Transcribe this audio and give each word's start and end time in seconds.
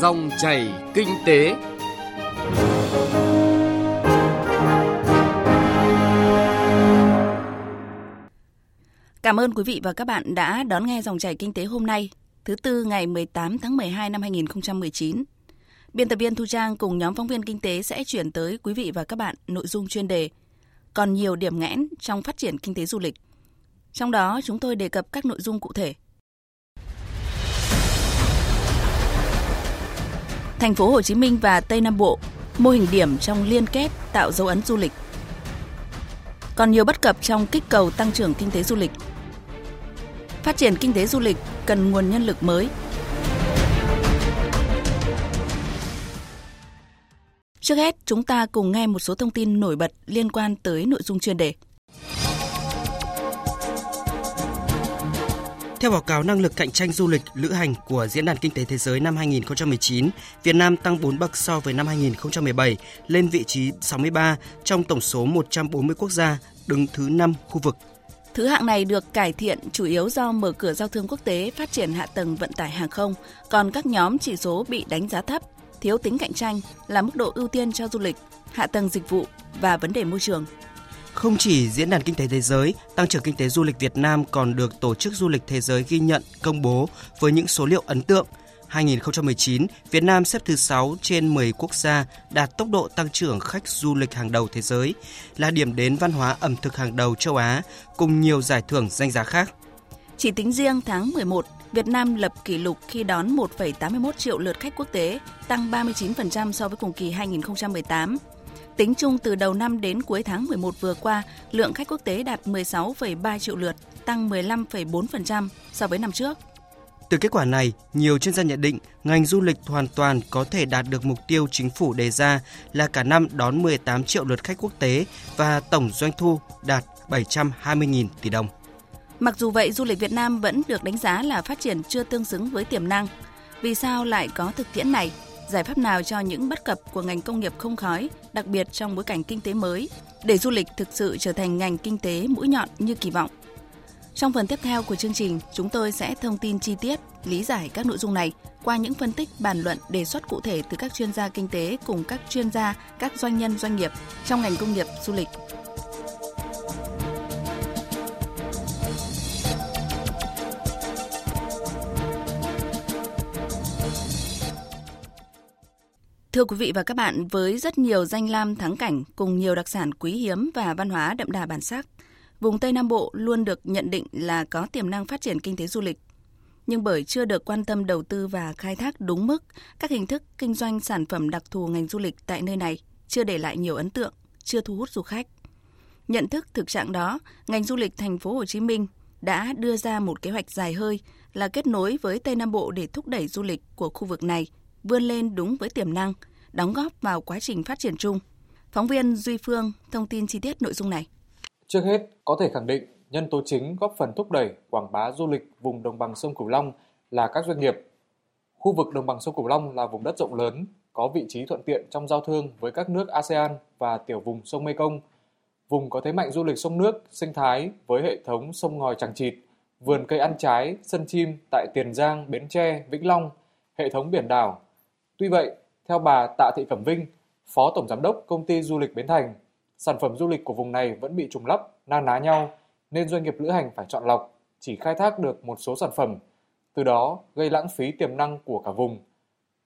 Dòng 0.00 0.30
chảy 0.38 0.72
kinh 0.94 1.08
tế. 1.26 1.54
Cảm 9.22 9.40
ơn 9.40 9.54
quý 9.54 9.62
vị 9.66 9.80
và 9.82 9.92
các 9.92 10.06
bạn 10.06 10.34
đã 10.34 10.62
đón 10.62 10.86
nghe 10.86 11.02
dòng 11.02 11.18
chảy 11.18 11.34
kinh 11.34 11.52
tế 11.52 11.64
hôm 11.64 11.86
nay, 11.86 12.10
thứ 12.44 12.56
tư 12.62 12.84
ngày 12.84 13.06
18 13.06 13.58
tháng 13.58 13.76
12 13.76 14.10
năm 14.10 14.22
2019. 14.22 15.24
Biên 15.92 16.08
tập 16.08 16.16
viên 16.16 16.34
Thu 16.34 16.46
Trang 16.46 16.76
cùng 16.76 16.98
nhóm 16.98 17.14
phóng 17.14 17.26
viên 17.26 17.42
kinh 17.42 17.60
tế 17.60 17.82
sẽ 17.82 18.04
chuyển 18.04 18.32
tới 18.32 18.58
quý 18.62 18.74
vị 18.74 18.90
và 18.94 19.04
các 19.04 19.16
bạn 19.16 19.34
nội 19.46 19.66
dung 19.66 19.88
chuyên 19.88 20.08
đề 20.08 20.28
còn 20.94 21.12
nhiều 21.12 21.36
điểm 21.36 21.58
nghẽn 21.58 21.88
trong 22.00 22.22
phát 22.22 22.36
triển 22.36 22.58
kinh 22.58 22.74
tế 22.74 22.86
du 22.86 22.98
lịch. 22.98 23.14
Trong 23.92 24.10
đó 24.10 24.40
chúng 24.44 24.58
tôi 24.58 24.76
đề 24.76 24.88
cập 24.88 25.12
các 25.12 25.24
nội 25.24 25.40
dung 25.40 25.60
cụ 25.60 25.72
thể. 25.72 25.94
Thành 30.58 30.74
phố 30.74 30.90
Hồ 30.90 31.02
Chí 31.02 31.14
Minh 31.14 31.38
và 31.42 31.60
Tây 31.60 31.80
Nam 31.80 31.96
Bộ 31.96 32.18
mô 32.58 32.70
hình 32.70 32.86
điểm 32.90 33.18
trong 33.18 33.44
liên 33.44 33.66
kết 33.66 33.90
tạo 34.12 34.32
dấu 34.32 34.46
ấn 34.46 34.62
du 34.62 34.76
lịch. 34.76 34.92
Còn 36.56 36.70
nhiều 36.70 36.84
bất 36.84 37.02
cập 37.02 37.22
trong 37.22 37.46
kích 37.46 37.64
cầu 37.68 37.90
tăng 37.90 38.12
trưởng 38.12 38.34
kinh 38.34 38.50
tế 38.50 38.62
du 38.62 38.76
lịch. 38.76 38.90
Phát 40.42 40.56
triển 40.56 40.76
kinh 40.76 40.92
tế 40.92 41.06
du 41.06 41.20
lịch 41.20 41.36
cần 41.66 41.90
nguồn 41.90 42.10
nhân 42.10 42.26
lực 42.26 42.42
mới. 42.42 42.68
Trước 47.60 47.74
hết, 47.74 47.96
chúng 48.04 48.22
ta 48.22 48.46
cùng 48.46 48.72
nghe 48.72 48.86
một 48.86 48.98
số 48.98 49.14
thông 49.14 49.30
tin 49.30 49.60
nổi 49.60 49.76
bật 49.76 49.92
liên 50.06 50.32
quan 50.32 50.56
tới 50.56 50.86
nội 50.86 51.00
dung 51.02 51.18
chuyên 51.18 51.36
đề. 51.36 51.54
Theo 55.86 55.90
báo 55.92 56.00
cáo 56.00 56.22
năng 56.22 56.40
lực 56.40 56.56
cạnh 56.56 56.70
tranh 56.70 56.92
du 56.92 57.08
lịch 57.08 57.22
lữ 57.34 57.52
hành 57.52 57.74
của 57.86 58.06
Diễn 58.06 58.24
đàn 58.24 58.36
Kinh 58.36 58.52
tế 58.52 58.64
Thế 58.64 58.78
giới 58.78 59.00
năm 59.00 59.16
2019, 59.16 60.10
Việt 60.42 60.52
Nam 60.52 60.76
tăng 60.76 61.00
4 61.00 61.18
bậc 61.18 61.36
so 61.36 61.60
với 61.60 61.74
năm 61.74 61.86
2017 61.86 62.76
lên 63.06 63.28
vị 63.28 63.44
trí 63.44 63.72
63 63.80 64.36
trong 64.64 64.84
tổng 64.84 65.00
số 65.00 65.24
140 65.24 65.96
quốc 65.98 66.10
gia, 66.10 66.38
đứng 66.66 66.86
thứ 66.86 67.08
5 67.08 67.34
khu 67.48 67.60
vực. 67.62 67.76
Thứ 68.34 68.46
hạng 68.46 68.66
này 68.66 68.84
được 68.84 69.12
cải 69.12 69.32
thiện 69.32 69.58
chủ 69.72 69.84
yếu 69.84 70.08
do 70.08 70.32
mở 70.32 70.52
cửa 70.52 70.72
giao 70.72 70.88
thương 70.88 71.08
quốc 71.08 71.20
tế, 71.24 71.50
phát 71.56 71.72
triển 71.72 71.92
hạ 71.92 72.06
tầng 72.06 72.36
vận 72.36 72.52
tải 72.52 72.70
hàng 72.70 72.88
không, 72.88 73.14
còn 73.50 73.70
các 73.70 73.86
nhóm 73.86 74.18
chỉ 74.18 74.36
số 74.36 74.64
bị 74.68 74.84
đánh 74.88 75.08
giá 75.08 75.22
thấp, 75.22 75.42
thiếu 75.80 75.98
tính 75.98 76.18
cạnh 76.18 76.32
tranh 76.32 76.60
là 76.88 77.02
mức 77.02 77.16
độ 77.16 77.32
ưu 77.34 77.48
tiên 77.48 77.72
cho 77.72 77.88
du 77.88 77.98
lịch, 77.98 78.16
hạ 78.52 78.66
tầng 78.66 78.88
dịch 78.88 79.10
vụ 79.10 79.26
và 79.60 79.76
vấn 79.76 79.92
đề 79.92 80.04
môi 80.04 80.20
trường. 80.20 80.44
Không 81.16 81.36
chỉ 81.36 81.70
Diễn 81.70 81.90
đàn 81.90 82.02
Kinh 82.02 82.14
tế 82.14 82.28
Thế 82.28 82.40
giới, 82.40 82.74
tăng 82.94 83.08
trưởng 83.08 83.22
kinh 83.22 83.36
tế 83.36 83.48
du 83.48 83.62
lịch 83.62 83.78
Việt 83.78 83.96
Nam 83.96 84.24
còn 84.24 84.56
được 84.56 84.80
Tổ 84.80 84.94
chức 84.94 85.14
Du 85.14 85.28
lịch 85.28 85.42
Thế 85.46 85.60
giới 85.60 85.84
ghi 85.88 85.98
nhận, 85.98 86.22
công 86.42 86.62
bố 86.62 86.88
với 87.20 87.32
những 87.32 87.46
số 87.46 87.66
liệu 87.66 87.82
ấn 87.86 88.02
tượng. 88.02 88.26
2019, 88.66 89.66
Việt 89.90 90.02
Nam 90.02 90.24
xếp 90.24 90.42
thứ 90.44 90.56
6 90.56 90.96
trên 91.02 91.34
10 91.34 91.52
quốc 91.52 91.74
gia 91.74 92.06
đạt 92.30 92.58
tốc 92.58 92.68
độ 92.70 92.88
tăng 92.88 93.08
trưởng 93.10 93.40
khách 93.40 93.68
du 93.68 93.94
lịch 93.94 94.14
hàng 94.14 94.32
đầu 94.32 94.48
thế 94.52 94.60
giới, 94.60 94.94
là 95.36 95.50
điểm 95.50 95.76
đến 95.76 95.96
văn 95.96 96.12
hóa 96.12 96.36
ẩm 96.40 96.56
thực 96.62 96.76
hàng 96.76 96.96
đầu 96.96 97.14
châu 97.14 97.36
Á, 97.36 97.62
cùng 97.96 98.20
nhiều 98.20 98.42
giải 98.42 98.62
thưởng 98.68 98.88
danh 98.90 99.10
giá 99.10 99.24
khác. 99.24 99.52
Chỉ 100.16 100.30
tính 100.30 100.52
riêng 100.52 100.80
tháng 100.86 101.10
11, 101.10 101.46
Việt 101.72 101.86
Nam 101.86 102.14
lập 102.14 102.32
kỷ 102.44 102.58
lục 102.58 102.78
khi 102.88 103.04
đón 103.04 103.36
1,81 103.36 104.12
triệu 104.12 104.38
lượt 104.38 104.60
khách 104.60 104.76
quốc 104.76 104.88
tế, 104.92 105.18
tăng 105.48 105.70
39% 105.70 106.52
so 106.52 106.68
với 106.68 106.76
cùng 106.76 106.92
kỳ 106.92 107.10
2018. 107.10 108.16
Tính 108.76 108.94
chung 108.94 109.18
từ 109.18 109.34
đầu 109.34 109.54
năm 109.54 109.80
đến 109.80 110.02
cuối 110.02 110.22
tháng 110.22 110.44
11 110.44 110.80
vừa 110.80 110.94
qua, 110.94 111.22
lượng 111.52 111.72
khách 111.72 111.88
quốc 111.88 112.00
tế 112.04 112.22
đạt 112.22 112.40
16,3 112.46 113.38
triệu 113.38 113.56
lượt, 113.56 113.76
tăng 114.04 114.28
15,4% 114.28 115.48
so 115.72 115.86
với 115.86 115.98
năm 115.98 116.12
trước. 116.12 116.38
Từ 117.10 117.16
kết 117.16 117.30
quả 117.30 117.44
này, 117.44 117.72
nhiều 117.94 118.18
chuyên 118.18 118.34
gia 118.34 118.42
nhận 118.42 118.60
định 118.60 118.78
ngành 119.04 119.26
du 119.26 119.40
lịch 119.40 119.56
hoàn 119.66 119.88
toàn 119.88 120.20
có 120.30 120.44
thể 120.44 120.64
đạt 120.64 120.86
được 120.90 121.04
mục 121.04 121.18
tiêu 121.28 121.46
chính 121.50 121.70
phủ 121.70 121.92
đề 121.92 122.10
ra 122.10 122.40
là 122.72 122.86
cả 122.86 123.02
năm 123.02 123.28
đón 123.32 123.62
18 123.62 124.04
triệu 124.04 124.24
lượt 124.24 124.44
khách 124.44 124.58
quốc 124.58 124.72
tế 124.78 125.04
và 125.36 125.60
tổng 125.60 125.90
doanh 125.94 126.12
thu 126.18 126.40
đạt 126.62 126.84
720.000 127.08 128.06
tỷ 128.22 128.30
đồng. 128.30 128.46
Mặc 129.20 129.38
dù 129.38 129.50
vậy, 129.50 129.72
du 129.72 129.84
lịch 129.84 129.98
Việt 129.98 130.12
Nam 130.12 130.40
vẫn 130.40 130.62
được 130.68 130.84
đánh 130.84 130.98
giá 130.98 131.22
là 131.22 131.42
phát 131.42 131.60
triển 131.60 131.82
chưa 131.88 132.02
tương 132.02 132.24
xứng 132.24 132.50
với 132.50 132.64
tiềm 132.64 132.88
năng. 132.88 133.08
Vì 133.62 133.74
sao 133.74 134.04
lại 134.04 134.28
có 134.28 134.52
thực 134.56 134.66
tiễn 134.72 134.92
này? 134.92 135.10
Giải 135.48 135.64
pháp 135.64 135.78
nào 135.78 136.02
cho 136.02 136.20
những 136.20 136.48
bất 136.48 136.64
cập 136.64 136.78
của 136.92 137.02
ngành 137.02 137.20
công 137.20 137.40
nghiệp 137.40 137.52
không 137.58 137.76
khói, 137.76 138.10
đặc 138.32 138.46
biệt 138.46 138.72
trong 138.72 138.94
bối 138.94 139.04
cảnh 139.04 139.22
kinh 139.22 139.40
tế 139.40 139.54
mới, 139.54 139.88
để 140.24 140.38
du 140.38 140.50
lịch 140.50 140.66
thực 140.76 140.88
sự 140.90 141.16
trở 141.20 141.32
thành 141.32 141.58
ngành 141.58 141.78
kinh 141.78 141.98
tế 141.98 142.26
mũi 142.28 142.48
nhọn 142.48 142.68
như 142.78 142.94
kỳ 142.94 143.10
vọng? 143.10 143.30
Trong 144.14 144.32
phần 144.32 144.46
tiếp 144.46 144.58
theo 144.62 144.82
của 144.82 144.96
chương 144.96 145.12
trình, 145.12 145.40
chúng 145.52 145.68
tôi 145.68 145.92
sẽ 145.92 146.14
thông 146.14 146.38
tin 146.38 146.58
chi 146.58 146.76
tiết, 146.80 147.00
lý 147.24 147.44
giải 147.44 147.70
các 147.74 147.86
nội 147.86 147.98
dung 147.98 148.14
này 148.14 148.32
qua 148.64 148.76
những 148.76 148.94
phân 148.94 149.12
tích, 149.12 149.28
bàn 149.38 149.60
luận, 149.60 149.78
đề 149.88 150.04
xuất 150.04 150.28
cụ 150.28 150.40
thể 150.40 150.62
từ 150.70 150.76
các 150.76 150.94
chuyên 150.94 151.12
gia 151.12 151.28
kinh 151.28 151.48
tế 151.48 151.76
cùng 151.86 152.04
các 152.04 152.20
chuyên 152.28 152.50
gia, 152.50 152.74
các 152.98 153.12
doanh 153.18 153.38
nhân 153.38 153.58
doanh 153.58 153.76
nghiệp 153.76 153.92
trong 154.24 154.42
ngành 154.42 154.56
công 154.56 154.72
nghiệp 154.72 154.86
du 155.04 155.12
lịch. 155.12 155.28
Thưa 166.36 166.44
quý 166.44 166.56
vị 166.56 166.72
và 166.74 166.82
các 166.82 166.96
bạn, 166.96 167.26
với 167.26 167.58
rất 167.58 167.78
nhiều 167.78 168.04
danh 168.04 168.30
lam 168.30 168.56
thắng 168.56 168.76
cảnh 168.76 169.04
cùng 169.16 169.38
nhiều 169.38 169.54
đặc 169.54 169.68
sản 169.68 169.94
quý 169.94 170.12
hiếm 170.12 170.50
và 170.54 170.74
văn 170.74 170.90
hóa 170.90 171.14
đậm 171.14 171.30
đà 171.30 171.46
bản 171.46 171.60
sắc, 171.60 171.86
vùng 172.40 172.58
Tây 172.58 172.72
Nam 172.72 172.88
Bộ 172.88 173.10
luôn 173.12 173.44
được 173.44 173.60
nhận 173.64 173.90
định 173.90 174.06
là 174.12 174.44
có 174.44 174.66
tiềm 174.72 174.90
năng 174.90 175.06
phát 175.06 175.20
triển 175.20 175.40
kinh 175.40 175.56
tế 175.56 175.66
du 175.66 175.80
lịch. 175.80 175.98
Nhưng 176.66 176.84
bởi 176.84 177.04
chưa 177.04 177.24
được 177.24 177.44
quan 177.44 177.64
tâm 177.64 177.86
đầu 177.86 178.02
tư 178.02 178.26
và 178.26 178.52
khai 178.52 178.76
thác 178.76 179.00
đúng 179.00 179.26
mức, 179.26 179.44
các 179.78 179.90
hình 179.90 180.06
thức 180.06 180.22
kinh 180.38 180.54
doanh 180.54 180.80
sản 180.80 181.06
phẩm 181.06 181.30
đặc 181.30 181.42
thù 181.50 181.66
ngành 181.66 181.88
du 181.88 181.98
lịch 181.98 182.26
tại 182.26 182.42
nơi 182.42 182.56
này 182.56 182.78
chưa 183.08 183.24
để 183.24 183.38
lại 183.38 183.56
nhiều 183.56 183.76
ấn 183.76 183.90
tượng, 183.90 184.14
chưa 184.44 184.60
thu 184.60 184.76
hút 184.76 184.90
du 184.90 185.02
khách. 185.02 185.26
Nhận 186.08 186.28
thức 186.28 186.46
thực 186.54 186.66
trạng 186.66 186.92
đó, 186.92 187.18
ngành 187.48 187.64
du 187.64 187.76
lịch 187.76 187.96
thành 187.96 188.18
phố 188.18 188.34
Hồ 188.34 188.44
Chí 188.44 188.60
Minh 188.60 188.86
đã 189.20 189.52
đưa 189.58 189.76
ra 189.76 190.00
một 190.00 190.22
kế 190.22 190.30
hoạch 190.30 190.50
dài 190.50 190.72
hơi 190.72 191.00
là 191.32 191.48
kết 191.48 191.66
nối 191.66 191.98
với 192.02 192.18
Tây 192.18 192.36
Nam 192.36 192.52
Bộ 192.52 192.70
để 192.70 192.86
thúc 192.86 193.06
đẩy 193.06 193.28
du 193.28 193.42
lịch 193.42 193.62
của 193.76 193.88
khu 193.88 194.06
vực 194.08 194.22
này 194.22 194.46
vươn 194.88 195.02
lên 195.02 195.34
đúng 195.34 195.56
với 195.60 195.68
tiềm 195.70 195.94
năng, 195.94 196.12
đóng 196.52 196.72
góp 196.72 196.92
vào 197.02 197.20
quá 197.20 197.40
trình 197.40 197.64
phát 197.64 197.78
triển 197.78 197.96
chung. 197.96 198.18
Phóng 198.72 198.86
viên 198.86 199.16
Duy 199.16 199.36
Phương 199.36 199.72
thông 199.92 200.06
tin 200.06 200.26
chi 200.26 200.38
tiết 200.38 200.62
nội 200.62 200.72
dung 200.72 200.90
này. 200.90 201.06
Trước 201.66 201.80
hết, 201.84 202.06
có 202.24 202.36
thể 202.40 202.50
khẳng 202.54 202.66
định 202.66 202.84
nhân 203.10 203.30
tố 203.30 203.42
chính 203.44 203.76
góp 203.80 203.94
phần 203.98 204.12
thúc 204.16 204.30
đẩy 204.30 204.50
quảng 204.70 204.92
bá 204.92 205.12
du 205.12 205.26
lịch 205.26 205.50
vùng 205.60 205.82
đồng 205.82 205.98
bằng 205.98 206.14
sông 206.14 206.34
Cửu 206.34 206.48
Long 206.48 206.72
là 207.10 207.30
các 207.34 207.44
doanh 207.46 207.60
nghiệp. 207.60 207.74
Khu 208.58 208.72
vực 208.72 208.86
đồng 208.94 209.06
bằng 209.06 209.20
sông 209.20 209.34
Cửu 209.34 209.46
Long 209.46 209.74
là 209.74 209.86
vùng 209.86 210.04
đất 210.04 210.18
rộng 210.18 210.34
lớn, 210.34 210.66
có 210.92 211.08
vị 211.14 211.24
trí 211.28 211.46
thuận 211.46 211.62
tiện 211.62 211.86
trong 211.90 212.08
giao 212.08 212.20
thương 212.20 212.48
với 212.60 212.72
các 212.72 212.90
nước 212.90 213.08
ASEAN 213.08 213.50
và 213.78 213.98
tiểu 213.98 214.20
vùng 214.20 214.40
sông 214.44 214.64
Mekong. 214.64 215.00
Vùng 215.68 215.90
có 215.90 216.00
thế 216.04 216.12
mạnh 216.12 216.30
du 216.30 216.44
lịch 216.44 216.58
sông 216.58 216.78
nước, 216.78 217.04
sinh 217.10 217.32
thái 217.32 217.70
với 217.86 218.02
hệ 218.02 218.18
thống 218.24 218.52
sông 218.52 218.78
ngòi 218.78 218.94
chẳng 218.98 219.14
chịt, 219.14 219.34
vườn 219.80 220.04
cây 220.08 220.18
ăn 220.18 220.34
trái, 220.38 220.76
sân 220.82 221.04
chim 221.06 221.38
tại 221.50 221.66
Tiền 221.74 221.94
Giang, 221.94 222.30
Bến 222.30 222.48
Tre, 222.48 222.84
Vĩnh 222.90 223.06
Long, 223.06 223.30
hệ 223.78 223.90
thống 223.90 224.10
biển 224.10 224.28
đảo. 224.28 224.60
Tuy 225.18 225.28
vậy, 225.28 225.50
theo 225.88 225.98
bà 225.98 226.26
Tạ 226.38 226.50
Thị 226.56 226.64
Cẩm 226.70 226.82
Vinh, 226.84 227.06
Phó 227.46 227.72
Tổng 227.74 227.88
Giám 227.88 228.02
đốc 228.02 228.24
Công 228.26 228.44
ty 228.44 228.62
Du 228.62 228.78
lịch 228.78 228.94
Bến 228.94 229.06
Thành, 229.06 229.34
sản 229.78 229.98
phẩm 230.00 230.16
du 230.16 230.28
lịch 230.28 230.44
của 230.44 230.54
vùng 230.54 230.72
này 230.72 230.94
vẫn 231.00 231.16
bị 231.16 231.28
trùng 231.30 231.46
lắp, 231.46 231.60
na 231.86 232.00
ná 232.00 232.18
nhau, 232.18 232.50
nên 232.90 233.08
doanh 233.08 233.22
nghiệp 233.22 233.36
lữ 233.38 233.50
hành 233.50 233.70
phải 233.76 233.86
chọn 233.88 234.04
lọc, 234.04 234.38
chỉ 234.60 234.76
khai 234.76 234.94
thác 234.94 235.18
được 235.18 235.44
một 235.44 235.60
số 235.60 235.76
sản 235.76 235.90
phẩm, 235.96 236.16
từ 236.74 236.84
đó 236.84 237.18
gây 237.34 237.50
lãng 237.50 237.68
phí 237.68 237.92
tiềm 237.92 238.16
năng 238.16 238.38
của 238.44 238.58
cả 238.58 238.70
vùng. 238.70 238.98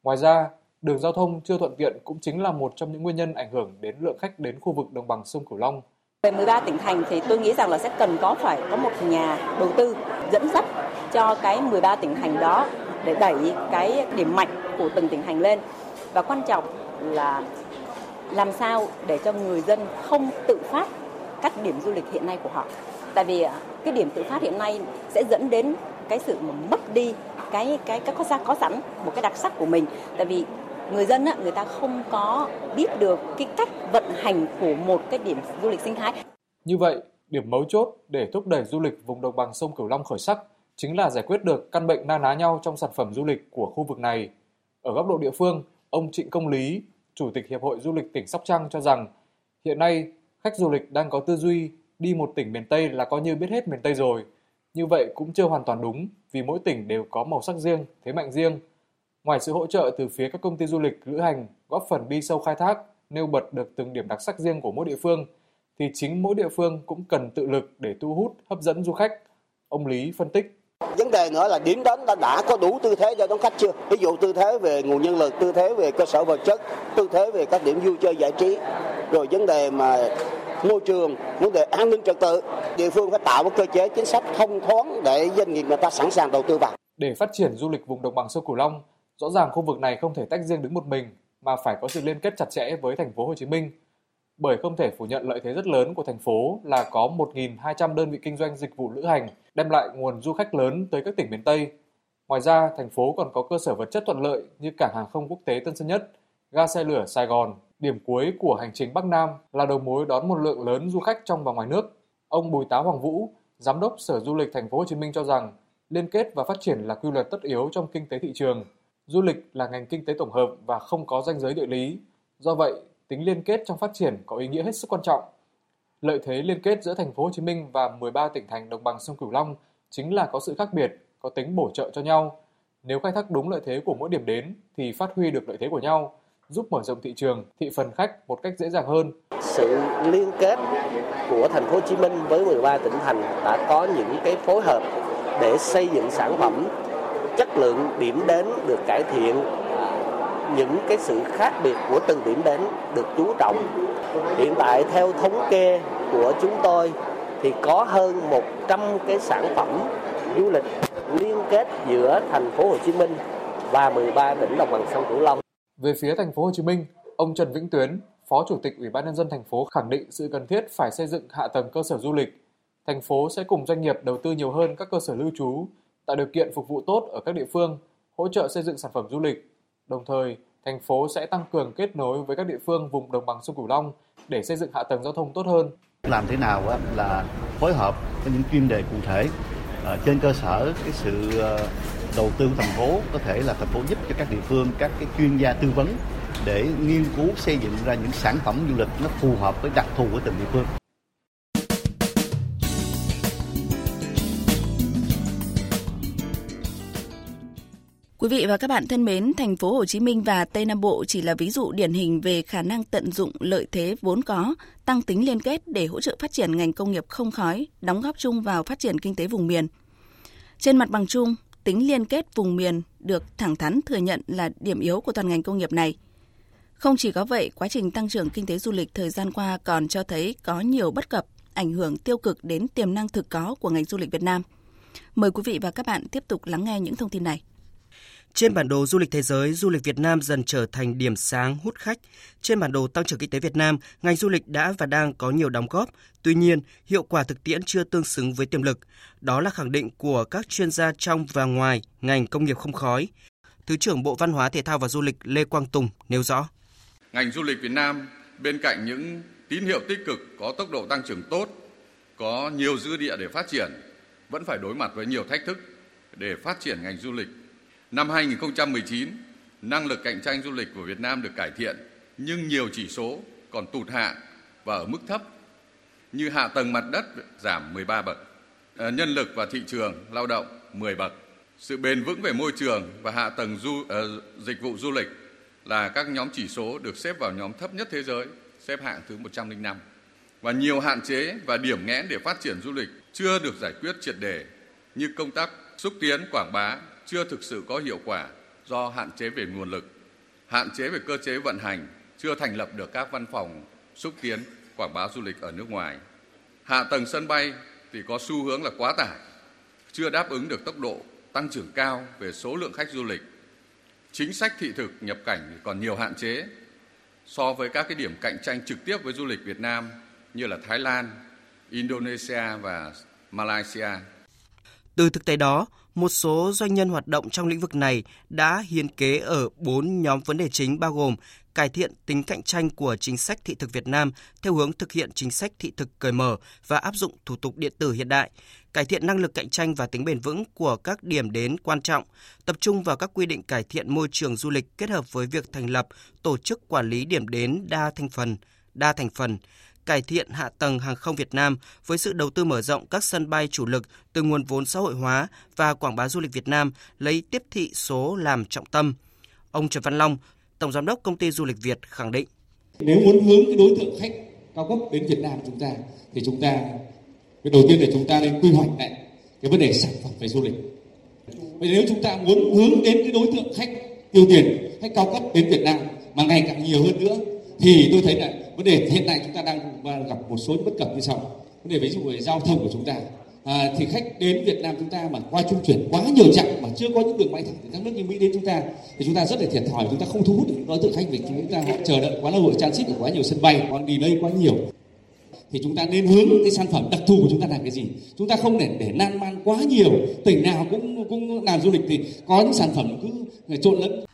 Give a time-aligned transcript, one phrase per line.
[0.02, 0.50] Ngoài ra,
[0.82, 3.50] đường giao thông chưa thuận tiện cũng chính là một trong những nguyên nhân ảnh
[3.50, 5.80] hưởng đến lượng khách đến khu vực đồng bằng sông Cửu Long.
[6.22, 8.92] Về 13 tỉnh thành thì tôi nghĩ rằng là sẽ cần có phải có một
[9.02, 9.96] nhà đầu tư
[10.32, 10.64] dẫn dắt
[11.12, 12.66] cho cái 13 tỉnh thành đó
[13.04, 14.48] để đẩy cái điểm mạnh
[14.78, 15.58] của từng tỉnh thành lên.
[16.12, 16.64] Và quan trọng
[17.00, 17.42] là
[18.30, 20.88] làm sao để cho người dân không tự phát
[21.42, 22.64] các điểm du lịch hiện nay của họ.
[23.14, 23.54] Tại vì à,
[23.84, 25.74] cái điểm tự phát hiện nay sẽ dẫn đến
[26.08, 27.14] cái sự mà mất đi
[27.50, 29.86] cái cái cái có ra có sẵn một cái đặc sắc của mình.
[30.16, 30.44] Tại vì
[30.92, 35.00] người dân á, người ta không có biết được cái cách vận hành của một
[35.10, 36.12] cái điểm du lịch sinh thái.
[36.64, 39.88] Như vậy, điểm mấu chốt để thúc đẩy du lịch vùng đồng bằng sông Cửu
[39.88, 40.38] Long khởi sắc
[40.80, 43.50] chính là giải quyết được căn bệnh na ná nhau trong sản phẩm du lịch
[43.50, 44.28] của khu vực này.
[44.82, 46.82] Ở góc độ địa phương, ông Trịnh Công Lý,
[47.15, 49.06] Chủ tịch Hiệp hội Du lịch tỉnh Sóc Trăng cho rằng
[49.65, 50.12] hiện nay
[50.44, 53.36] khách du lịch đang có tư duy đi một tỉnh miền Tây là coi như
[53.36, 54.24] biết hết miền Tây rồi.
[54.74, 57.84] Như vậy cũng chưa hoàn toàn đúng vì mỗi tỉnh đều có màu sắc riêng,
[58.04, 58.59] thế mạnh riêng.
[59.24, 62.09] Ngoài sự hỗ trợ từ phía các công ty du lịch lữ hành góp phần
[62.09, 62.78] đi sâu khai thác,
[63.10, 65.27] nêu bật được từng điểm đặc sắc riêng của mỗi địa phương,
[65.78, 68.92] thì chính mỗi địa phương cũng cần tự lực để thu hút, hấp dẫn du
[68.92, 69.12] khách.
[69.68, 70.59] Ông Lý phân tích.
[70.98, 73.53] Vấn đề nữa là điểm đến ta đã có đủ tư thế cho đón khách
[73.56, 73.72] chưa?
[73.91, 76.60] Ví dụ tư thế về nguồn nhân lực, tư thế về cơ sở vật chất,
[76.97, 78.59] tư thế về các điểm vui chơi giải trí,
[79.10, 80.09] rồi vấn đề mà
[80.65, 82.41] môi trường, vấn đề an ninh trật tự,
[82.77, 85.77] địa phương phải tạo một cơ chế chính sách thông thoáng để doanh nghiệp người
[85.77, 86.72] ta sẵn sàng đầu tư vào.
[86.97, 88.82] Để phát triển du lịch vùng đồng bằng sông Cửu Long,
[89.16, 91.04] rõ ràng khu vực này không thể tách riêng đứng một mình
[91.42, 93.71] mà phải có sự liên kết chặt chẽ với thành phố Hồ Chí Minh.
[94.38, 97.94] Bởi không thể phủ nhận lợi thế rất lớn của thành phố là có 1.200
[97.94, 101.02] đơn vị kinh doanh dịch vụ lữ hành đem lại nguồn du khách lớn tới
[101.04, 101.72] các tỉnh miền Tây.
[102.28, 105.06] Ngoài ra, thành phố còn có cơ sở vật chất thuận lợi như cảng hàng
[105.12, 106.10] không quốc tế Tân Sơn Nhất,
[106.50, 110.06] ga xe lửa Sài Gòn, điểm cuối của hành trình Bắc Nam là đầu mối
[110.06, 111.98] đón một lượng lớn du khách trong và ngoài nước.
[112.28, 115.12] Ông Bùi Tá Hoàng Vũ, giám đốc Sở Du lịch thành phố Hồ Chí Minh
[115.12, 115.53] cho rằng
[115.91, 118.64] liên kết và phát triển là quy luật tất yếu trong kinh tế thị trường.
[119.06, 121.98] Du lịch là ngành kinh tế tổng hợp và không có ranh giới địa lý.
[122.38, 122.72] Do vậy,
[123.08, 125.24] tính liên kết trong phát triển có ý nghĩa hết sức quan trọng.
[126.02, 128.84] Lợi thế liên kết giữa thành phố Hồ Chí Minh và 13 tỉnh thành đồng
[128.84, 129.54] bằng sông Cửu Long
[129.91, 132.41] chính là có sự khác biệt, có tính bổ trợ cho nhau.
[132.82, 135.56] Nếu khai thác đúng lợi thế của mỗi điểm đến thì phát huy được lợi
[135.60, 136.14] thế của nhau,
[136.48, 139.12] giúp mở rộng thị trường, thị phần khách một cách dễ dàng hơn.
[139.41, 140.58] Sự liên kết
[141.30, 144.62] của thành phố Hồ Chí Minh với 13 tỉnh thành đã có những cái phối
[144.64, 144.82] hợp
[145.41, 146.68] để xây dựng sản phẩm
[147.36, 149.59] chất lượng điểm đến được cải thiện
[150.56, 152.60] những cái sự khác biệt của từng điểm đến
[152.94, 153.56] được chú trọng.
[154.36, 155.80] Hiện tại theo thống kê
[156.12, 156.92] của chúng tôi
[157.42, 159.80] thì có hơn 100 cái sản phẩm
[160.36, 160.64] du lịch
[161.20, 163.16] liên kết giữa thành phố Hồ Chí Minh
[163.72, 165.41] và 13 tỉnh đồng bằng sông Cửu Long.
[165.76, 166.86] Về phía thành phố Hồ Chí Minh,
[167.16, 170.10] ông Trần Vĩnh Tuyến, Phó Chủ tịch Ủy ban nhân dân thành phố khẳng định
[170.10, 172.44] sự cần thiết phải xây dựng hạ tầng cơ sở du lịch.
[172.86, 175.66] Thành phố sẽ cùng doanh nghiệp đầu tư nhiều hơn các cơ sở lưu trú,
[176.06, 177.78] tạo điều kiện phục vụ tốt ở các địa phương,
[178.16, 179.49] hỗ trợ xây dựng sản phẩm du lịch.
[179.91, 183.27] Đồng thời, thành phố sẽ tăng cường kết nối với các địa phương vùng đồng
[183.27, 183.92] bằng sông Cửu Long
[184.28, 185.71] để xây dựng hạ tầng giao thông tốt hơn.
[186.03, 186.63] Làm thế nào
[186.97, 187.25] là
[187.59, 187.95] phối hợp
[188.25, 189.27] với những chuyên đề cụ thể
[189.84, 191.66] ờ, trên cơ sở cái sự ờ,
[192.16, 194.69] đầu tư của thành phố có thể là thành phố giúp cho các địa phương
[194.78, 195.89] các cái chuyên gia tư vấn
[196.45, 199.71] để nghiên cứu xây dựng ra những sản phẩm du lịch nó phù hợp với
[199.75, 200.79] đặc thù của từng địa phương.
[208.20, 210.80] Quý vị và các bạn thân mến, thành phố Hồ Chí Minh và Tây Nam
[210.80, 214.22] Bộ chỉ là ví dụ điển hình về khả năng tận dụng lợi thế vốn
[214.22, 217.66] có, tăng tính liên kết để hỗ trợ phát triển ngành công nghiệp không khói,
[217.80, 219.66] đóng góp chung vào phát triển kinh tế vùng miền.
[220.58, 221.34] Trên mặt bằng chung,
[221.64, 225.28] tính liên kết vùng miền được thẳng thắn thừa nhận là điểm yếu của toàn
[225.28, 225.94] ngành công nghiệp này.
[226.72, 229.58] Không chỉ có vậy, quá trình tăng trưởng kinh tế du lịch thời gian qua
[229.64, 233.28] còn cho thấy có nhiều bất cập, ảnh hưởng tiêu cực đến tiềm năng thực
[233.28, 234.42] có của ngành du lịch Việt Nam.
[235.14, 237.42] Mời quý vị và các bạn tiếp tục lắng nghe những thông tin này.
[238.34, 241.16] Trên bản đồ du lịch thế giới, du lịch Việt Nam dần trở thành điểm
[241.16, 241.98] sáng hút khách.
[242.42, 245.15] Trên bản đồ tăng trưởng kinh tế Việt Nam, ngành du lịch đã và đang
[245.15, 245.88] có nhiều đóng góp.
[246.22, 248.78] Tuy nhiên, hiệu quả thực tiễn chưa tương xứng với tiềm lực.
[249.21, 252.72] Đó là khẳng định của các chuyên gia trong và ngoài ngành công nghiệp không
[252.72, 253.09] khói.
[253.66, 256.49] Thứ trưởng Bộ Văn hóa Thể thao và Du lịch Lê Quang Tùng nêu rõ.
[257.12, 260.87] Ngành du lịch Việt Nam bên cạnh những tín hiệu tích cực có tốc độ
[260.87, 261.49] tăng trưởng tốt,
[262.16, 263.73] có nhiều dư địa để phát triển,
[264.28, 265.59] vẫn phải đối mặt với nhiều thách thức
[266.16, 267.28] để phát triển ngành du lịch
[267.92, 269.09] Năm 2019,
[269.62, 271.76] năng lực cạnh tranh du lịch của Việt Nam được cải thiện,
[272.18, 273.20] nhưng nhiều chỉ số
[273.50, 274.14] còn tụt hạ
[274.64, 275.23] và ở mức thấp
[276.12, 277.04] như hạ tầng mặt đất
[277.38, 278.18] giảm 13 bậc,
[278.76, 281.12] ờ, nhân lực và thị trường lao động 10 bậc.
[281.59, 283.88] Sự bền vững về môi trường và hạ tầng du, uh,
[284.47, 285.09] dịch vụ du lịch
[285.64, 288.26] là các nhóm chỉ số được xếp vào nhóm thấp nhất thế giới,
[288.61, 289.76] xếp hạng thứ 105.
[290.42, 293.73] Và nhiều hạn chế và điểm nghẽn để phát triển du lịch chưa được giải
[293.80, 294.44] quyết triệt đề
[294.94, 296.76] như công tác xúc tiến quảng bá
[297.10, 298.28] chưa thực sự có hiệu quả
[298.66, 299.90] do hạn chế về nguồn lực,
[300.46, 301.86] hạn chế về cơ chế vận hành,
[302.18, 303.64] chưa thành lập được các văn phòng
[303.94, 304.44] xúc tiến
[304.76, 305.98] quảng bá du lịch ở nước ngoài.
[306.64, 307.52] Hạ tầng sân bay
[307.92, 309.18] thì có xu hướng là quá tải,
[309.92, 311.00] chưa đáp ứng được tốc độ
[311.32, 313.22] tăng trưởng cao về số lượng khách du lịch.
[314.12, 316.46] Chính sách thị thực nhập cảnh còn nhiều hạn chế
[317.26, 319.90] so với các cái điểm cạnh tranh trực tiếp với du lịch Việt Nam
[320.34, 321.10] như là Thái Lan,
[321.70, 322.92] Indonesia và
[323.30, 323.88] Malaysia.
[324.96, 328.64] Từ thực tế đó, một số doanh nhân hoạt động trong lĩnh vực này đã
[328.68, 331.16] hiến kế ở bốn nhóm vấn đề chính bao gồm
[331.54, 334.92] cải thiện tính cạnh tranh của chính sách thị thực Việt Nam theo hướng thực
[334.92, 338.09] hiện chính sách thị thực cởi mở và áp dụng thủ tục điện tử hiện
[338.09, 338.30] đại,
[338.73, 341.82] cải thiện năng lực cạnh tranh và tính bền vững của các điểm đến quan
[341.82, 342.04] trọng,
[342.44, 345.26] tập trung vào các quy định cải thiện môi trường du lịch kết hợp với
[345.26, 345.87] việc thành lập
[346.23, 348.37] tổ chức quản lý điểm đến đa thành phần,
[348.75, 349.38] đa thành phần,
[349.90, 353.04] cải thiện hạ tầng hàng không Việt Nam với sự đầu tư mở rộng các
[353.04, 353.82] sân bay chủ lực
[354.12, 357.42] từ nguồn vốn xã hội hóa và quảng bá du lịch Việt Nam lấy tiếp
[357.50, 358.94] thị số làm trọng tâm.
[359.50, 360.16] Ông Trần Văn Long,
[360.59, 362.26] Tổng Giám đốc Công ty Du lịch Việt khẳng định.
[362.80, 364.12] Nếu muốn hướng cái đối tượng khách
[364.54, 365.70] cao cấp đến Việt Nam chúng ta
[366.14, 366.50] thì chúng ta
[367.44, 368.90] cái đầu tiên là chúng ta nên quy hoạch lại
[369.42, 370.54] cái vấn đề sản phẩm về du lịch.
[371.59, 373.70] Vậy nếu chúng ta muốn hướng đến cái đối tượng khách
[374.12, 375.78] tiêu tiền, khách cao cấp đến Việt Nam
[376.14, 377.16] mà ngày càng nhiều hơn nữa
[377.61, 380.70] thì tôi thấy là vấn đề hiện nay chúng ta đang gặp một số bất
[380.78, 381.30] cập như sau.
[381.64, 382.96] Vấn đề ví dụ về giao thông của chúng ta.
[383.44, 386.62] À, thì khách đến Việt Nam chúng ta mà qua trung chuyển quá nhiều chặng
[386.62, 388.62] mà chưa có những đường bay thẳng từ các nước như Mỹ đến chúng ta
[388.98, 390.78] thì chúng ta rất là thiệt thòi chúng ta không thu hút được những đối
[390.78, 391.60] tượng khách vì chúng ta.
[391.60, 394.30] Họ chờ đợi quá lâu ở transit ở quá nhiều sân bay quá delay quá
[394.30, 394.54] nhiều.
[395.52, 397.70] Thì chúng ta nên hướng cái sản phẩm đặc thù của chúng ta làm cái
[397.70, 397.84] gì?
[398.18, 399.90] Chúng ta không để để nan man quá nhiều.
[400.24, 404.04] Tỉnh nào cũng cũng làm du lịch thì có những sản phẩm cứ trộn lẫn.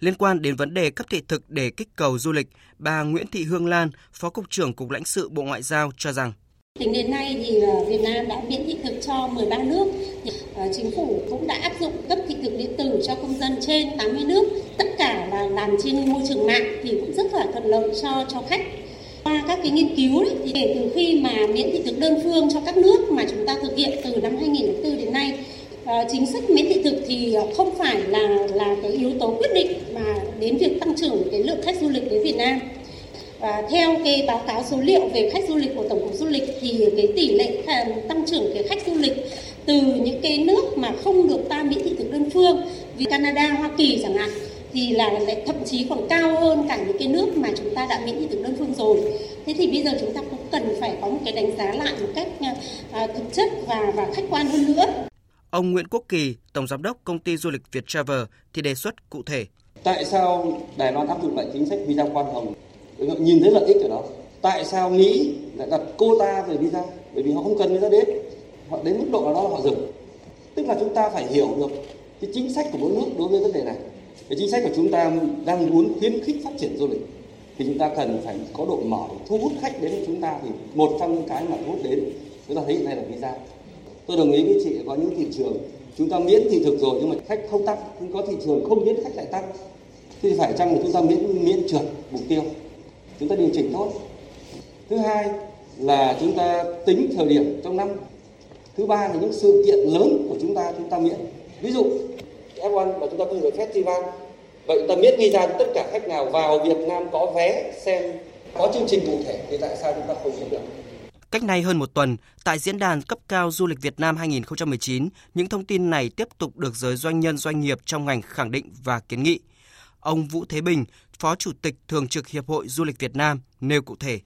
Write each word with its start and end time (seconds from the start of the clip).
Liên 0.00 0.14
quan 0.14 0.42
đến 0.42 0.56
vấn 0.56 0.74
đề 0.74 0.90
cấp 0.90 1.06
thị 1.10 1.22
thực 1.28 1.50
để 1.50 1.70
kích 1.70 1.88
cầu 1.96 2.18
du 2.18 2.32
lịch, 2.32 2.48
bà 2.78 3.02
Nguyễn 3.02 3.26
Thị 3.26 3.44
Hương 3.44 3.66
Lan, 3.66 3.90
Phó 4.12 4.30
Cục 4.30 4.50
trưởng 4.50 4.74
Cục 4.74 4.90
lãnh 4.90 5.04
sự 5.04 5.28
Bộ 5.28 5.42
Ngoại 5.42 5.62
giao 5.62 5.90
cho 5.96 6.12
rằng 6.12 6.32
Tính 6.78 6.92
đến 6.92 7.10
nay 7.10 7.44
thì 7.46 7.60
ờ, 7.60 7.84
Việt 7.84 8.00
Nam 8.00 8.28
đã 8.28 8.36
miễn 8.48 8.66
thị 8.66 8.76
thực 8.84 8.94
cho 9.06 9.26
13 9.26 9.58
nước. 9.58 9.86
Ờ, 10.54 10.62
chính 10.76 10.90
phủ 10.96 11.22
cũng 11.30 11.46
đã 11.46 11.54
áp 11.62 11.72
dụng 11.80 11.92
cấp 12.08 12.18
thị 12.28 12.36
thực 12.42 12.58
điện 12.58 12.74
tử 12.78 13.02
cho 13.06 13.14
công 13.14 13.38
dân 13.38 13.52
trên 13.66 13.88
80 13.98 14.24
nước. 14.24 14.44
Tất 14.78 14.86
cả 14.98 15.28
là 15.30 15.48
làm 15.48 15.70
trên 15.84 16.12
môi 16.12 16.22
trường 16.28 16.46
mạng 16.46 16.80
thì 16.82 16.90
cũng 16.90 17.12
rất 17.12 17.32
là 17.32 17.46
thuận 17.52 17.64
lợi 17.64 17.90
cho 18.02 18.24
cho 18.28 18.42
khách. 18.48 18.66
Qua 19.24 19.44
các 19.48 19.58
cái 19.62 19.70
nghiên 19.70 19.96
cứu 19.96 20.18
ấy, 20.18 20.30
thì 20.44 20.52
kể 20.54 20.74
từ 20.74 20.92
khi 20.94 21.20
mà 21.24 21.32
miễn 21.46 21.70
thị 21.72 21.82
thực 21.84 21.98
đơn 21.98 22.20
phương 22.24 22.48
cho 22.54 22.60
các 22.66 22.76
nước 22.76 23.10
mà 23.10 23.24
chúng 23.30 23.46
ta 23.46 23.56
thực 23.62 23.76
hiện 23.76 24.00
từ 24.04 24.16
năm 24.16 24.36
2004 24.36 24.96
đến 24.96 25.09
Ờ, 25.90 26.04
chính 26.12 26.26
sách 26.26 26.50
miễn 26.50 26.66
thị 26.68 26.80
thực 26.84 27.04
thì 27.08 27.34
ờ, 27.34 27.46
không 27.56 27.74
phải 27.78 28.00
là 28.08 28.46
là 28.54 28.76
cái 28.82 28.90
yếu 28.90 29.10
tố 29.20 29.34
quyết 29.38 29.48
định 29.54 29.72
mà 29.94 30.14
đến 30.40 30.56
việc 30.56 30.80
tăng 30.80 30.96
trưởng 30.96 31.22
cái 31.30 31.42
lượng 31.42 31.62
khách 31.62 31.80
du 31.80 31.88
lịch 31.88 32.10
đến 32.10 32.22
Việt 32.22 32.36
Nam 32.36 32.60
và 33.40 33.62
theo 33.70 33.96
cái 34.04 34.24
báo 34.26 34.42
cáo 34.46 34.64
số 34.70 34.80
liệu 34.80 35.08
về 35.14 35.30
khách 35.32 35.48
du 35.48 35.56
lịch 35.56 35.76
của 35.76 35.88
Tổng 35.88 36.00
cục 36.00 36.14
Du 36.14 36.26
lịch 36.26 36.42
thì 36.60 36.86
cái 36.96 37.08
tỷ 37.16 37.34
lệ 37.34 37.62
à, 37.66 37.86
tăng 38.08 38.26
trưởng 38.26 38.50
cái 38.54 38.62
khách 38.62 38.86
du 38.86 38.94
lịch 38.94 39.26
từ 39.66 39.80
những 39.80 40.20
cái 40.20 40.38
nước 40.38 40.78
mà 40.78 40.92
không 41.04 41.28
được 41.28 41.48
ta 41.48 41.62
miễn 41.62 41.84
thị 41.84 41.92
thực 41.98 42.12
đơn 42.12 42.30
phương 42.30 42.62
vì 42.96 43.04
Canada, 43.04 43.48
Hoa 43.48 43.70
Kỳ 43.78 43.98
chẳng 44.02 44.14
hạn 44.14 44.30
thì 44.72 44.90
là 44.90 45.10
lại 45.10 45.42
thậm 45.46 45.56
chí 45.64 45.86
còn 45.88 46.08
cao 46.08 46.40
hơn 46.40 46.66
cả 46.68 46.78
những 46.86 46.98
cái 46.98 47.08
nước 47.08 47.36
mà 47.36 47.48
chúng 47.56 47.74
ta 47.74 47.86
đã 47.90 48.00
miễn 48.04 48.18
thị 48.18 48.26
thực 48.30 48.42
đơn 48.42 48.54
phương 48.58 48.74
rồi. 48.74 48.96
Thế 49.46 49.54
thì 49.58 49.66
bây 49.66 49.82
giờ 49.82 49.90
chúng 50.00 50.12
ta 50.12 50.20
cũng 50.30 50.40
cần 50.50 50.62
phải 50.80 50.92
có 51.00 51.08
một 51.08 51.18
cái 51.24 51.32
đánh 51.32 51.56
giá 51.58 51.64
lại 51.64 51.92
một 52.00 52.08
cách 52.14 52.28
à, 52.92 53.06
thực 53.06 53.32
chất 53.32 53.48
và 53.66 53.92
và 53.96 54.06
khách 54.14 54.24
quan 54.30 54.46
hơn 54.46 54.76
nữa. 54.76 55.09
Ông 55.50 55.72
Nguyễn 55.72 55.88
Quốc 55.88 56.04
Kỳ, 56.08 56.34
Tổng 56.52 56.66
Giám 56.66 56.82
đốc 56.82 56.96
Công 57.04 57.18
ty 57.18 57.36
Du 57.36 57.50
lịch 57.50 57.62
Việt 57.72 57.84
Travel, 57.86 58.20
thì 58.54 58.62
đề 58.62 58.74
xuất 58.74 59.10
cụ 59.10 59.22
thể. 59.26 59.46
Tại 59.82 60.04
sao 60.04 60.60
Đài 60.76 60.92
Loan 60.92 61.06
áp 61.06 61.22
dụng 61.22 61.36
lại 61.36 61.46
chính 61.52 61.66
sách 61.66 61.78
visa 61.86 62.04
quan 62.12 62.26
hồng? 62.26 62.54
Nhìn 62.98 63.40
thấy 63.42 63.50
lợi 63.50 63.64
ích 63.64 63.76
ở 63.82 63.88
đó. 63.88 64.02
Tại 64.42 64.64
sao 64.64 64.90
mỹ 64.90 65.34
lại 65.56 65.68
đặt 65.70 65.80
cô 65.96 66.18
ta 66.18 66.42
về 66.42 66.56
visa? 66.56 66.82
Bởi 67.14 67.22
vì 67.22 67.32
họ 67.32 67.42
không 67.42 67.58
cần 67.58 67.72
visa 67.74 67.88
đến. 67.88 68.08
Họ 68.68 68.78
đến 68.84 68.98
mức 68.98 69.06
độ 69.12 69.24
nào 69.24 69.34
đó 69.34 69.42
là 69.42 69.48
họ 69.48 69.60
dừng. 69.60 69.92
Tức 70.54 70.66
là 70.66 70.76
chúng 70.80 70.94
ta 70.94 71.10
phải 71.10 71.26
hiểu 71.26 71.48
được 71.56 71.70
cái 72.20 72.30
chính 72.34 72.52
sách 72.52 72.66
của 72.72 72.78
mỗi 72.78 72.90
nước 72.90 73.06
đối 73.18 73.28
với 73.28 73.40
vấn 73.40 73.52
đề 73.52 73.64
này. 73.64 73.76
Cái 74.28 74.38
chính 74.38 74.50
sách 74.50 74.62
của 74.64 74.72
chúng 74.76 74.90
ta 74.90 75.12
đang 75.44 75.70
muốn 75.70 75.98
khuyến 75.98 76.24
khích 76.24 76.36
phát 76.44 76.52
triển 76.58 76.76
du 76.78 76.88
lịch. 76.88 77.06
Thì 77.58 77.64
chúng 77.64 77.78
ta 77.78 77.90
cần 77.96 78.20
phải 78.24 78.36
có 78.52 78.66
độ 78.66 78.80
mở 78.84 79.06
thu 79.28 79.38
hút 79.38 79.52
khách 79.60 79.82
đến 79.82 79.90
với 79.90 80.04
chúng 80.06 80.20
ta. 80.20 80.38
Thì 80.42 80.48
một 80.74 80.96
trong 81.00 81.14
những 81.14 81.28
cái 81.28 81.44
mà 81.44 81.56
thu 81.66 81.72
hút 81.72 81.80
đến 81.84 82.12
chúng 82.48 82.56
ta 82.56 82.62
thấy 82.66 82.74
hiện 82.74 82.84
nay 82.84 82.96
là 82.96 83.02
visa 83.02 83.34
tôi 84.10 84.18
đồng 84.18 84.32
ý 84.32 84.44
với 84.44 84.60
chị, 84.64 84.70
có 84.86 84.94
những 84.94 85.10
thị 85.18 85.26
trường 85.38 85.56
chúng 85.98 86.10
ta 86.10 86.18
miễn 86.18 86.48
thị 86.50 86.62
thực 86.64 86.78
rồi, 86.80 86.94
nhưng 87.00 87.08
mà 87.08 87.16
khách 87.28 87.40
không 87.50 87.66
tăng. 87.66 87.78
Nhưng 88.00 88.12
có 88.12 88.22
thị 88.28 88.34
trường 88.44 88.64
không 88.68 88.84
miễn 88.84 88.96
khách 89.04 89.16
lại 89.16 89.26
tăng, 89.26 89.44
thì 90.22 90.32
phải 90.38 90.52
chăng 90.58 90.72
là 90.72 90.78
chúng 90.82 90.92
ta 90.92 91.00
miễn 91.00 91.44
miễn 91.44 91.68
trượt 91.68 91.80
mục 92.10 92.20
tiêu? 92.28 92.42
Chúng 93.20 93.28
ta 93.28 93.36
điều 93.36 93.48
chỉnh 93.54 93.70
thôi. 93.72 93.88
Thứ 94.90 94.96
hai 94.96 95.28
là 95.78 96.16
chúng 96.20 96.32
ta 96.32 96.64
tính 96.86 97.14
thời 97.16 97.28
điểm 97.28 97.60
trong 97.64 97.76
năm. 97.76 97.88
Thứ 98.76 98.86
ba 98.86 99.08
là 99.08 99.14
những 99.20 99.32
sự 99.32 99.62
kiện 99.66 99.78
lớn 99.78 100.26
của 100.28 100.36
chúng 100.40 100.54
ta 100.54 100.72
chúng 100.78 100.90
ta 100.90 100.98
miễn. 100.98 101.16
Ví 101.60 101.72
dụ 101.72 101.84
F1 102.60 102.98
mà 103.00 103.06
chúng 103.06 103.18
ta 103.18 103.24
không 103.24 103.40
được 103.40 103.54
festival, 103.56 104.02
vậy 104.66 104.78
chúng 104.78 104.88
ta 104.88 104.96
miễn 104.96 105.14
visa 105.18 105.46
tất 105.46 105.66
cả 105.74 105.88
khách 105.92 106.08
nào 106.08 106.24
vào 106.24 106.58
Việt 106.58 106.78
Nam 106.88 107.06
có 107.12 107.26
vé 107.26 107.72
xem, 107.80 108.02
có 108.54 108.70
chương 108.74 108.86
trình 108.86 109.00
cụ 109.06 109.12
thể, 109.26 109.38
thì 109.50 109.56
tại 109.56 109.76
sao 109.82 109.92
chúng 109.92 110.06
ta 110.08 110.14
không 110.22 110.32
miễn 110.40 110.50
được? 110.50 110.60
Cách 111.30 111.42
nay 111.42 111.62
hơn 111.62 111.78
một 111.78 111.94
tuần, 111.94 112.16
tại 112.44 112.58
diễn 112.58 112.78
đàn 112.78 113.02
cấp 113.02 113.18
cao 113.28 113.50
du 113.50 113.66
lịch 113.66 113.80
Việt 113.80 114.00
Nam 114.00 114.16
2019, 114.16 115.08
những 115.34 115.48
thông 115.48 115.64
tin 115.64 115.90
này 115.90 116.10
tiếp 116.16 116.28
tục 116.38 116.56
được 116.56 116.74
giới 116.74 116.96
doanh 116.96 117.20
nhân 117.20 117.36
doanh 117.36 117.60
nghiệp 117.60 117.78
trong 117.84 118.04
ngành 118.04 118.22
khẳng 118.22 118.50
định 118.50 118.72
và 118.84 119.00
kiến 119.00 119.22
nghị. 119.22 119.40
Ông 120.00 120.26
Vũ 120.26 120.44
Thế 120.48 120.60
Bình, 120.60 120.84
Phó 121.18 121.34
Chủ 121.34 121.52
tịch 121.62 121.74
Thường 121.88 122.08
trực 122.08 122.28
Hiệp 122.28 122.48
hội 122.48 122.68
Du 122.68 122.84
lịch 122.84 122.98
Việt 122.98 123.16
Nam 123.16 123.40
nêu 123.60 123.82
cụ 123.82 123.96
thể. 124.00 124.20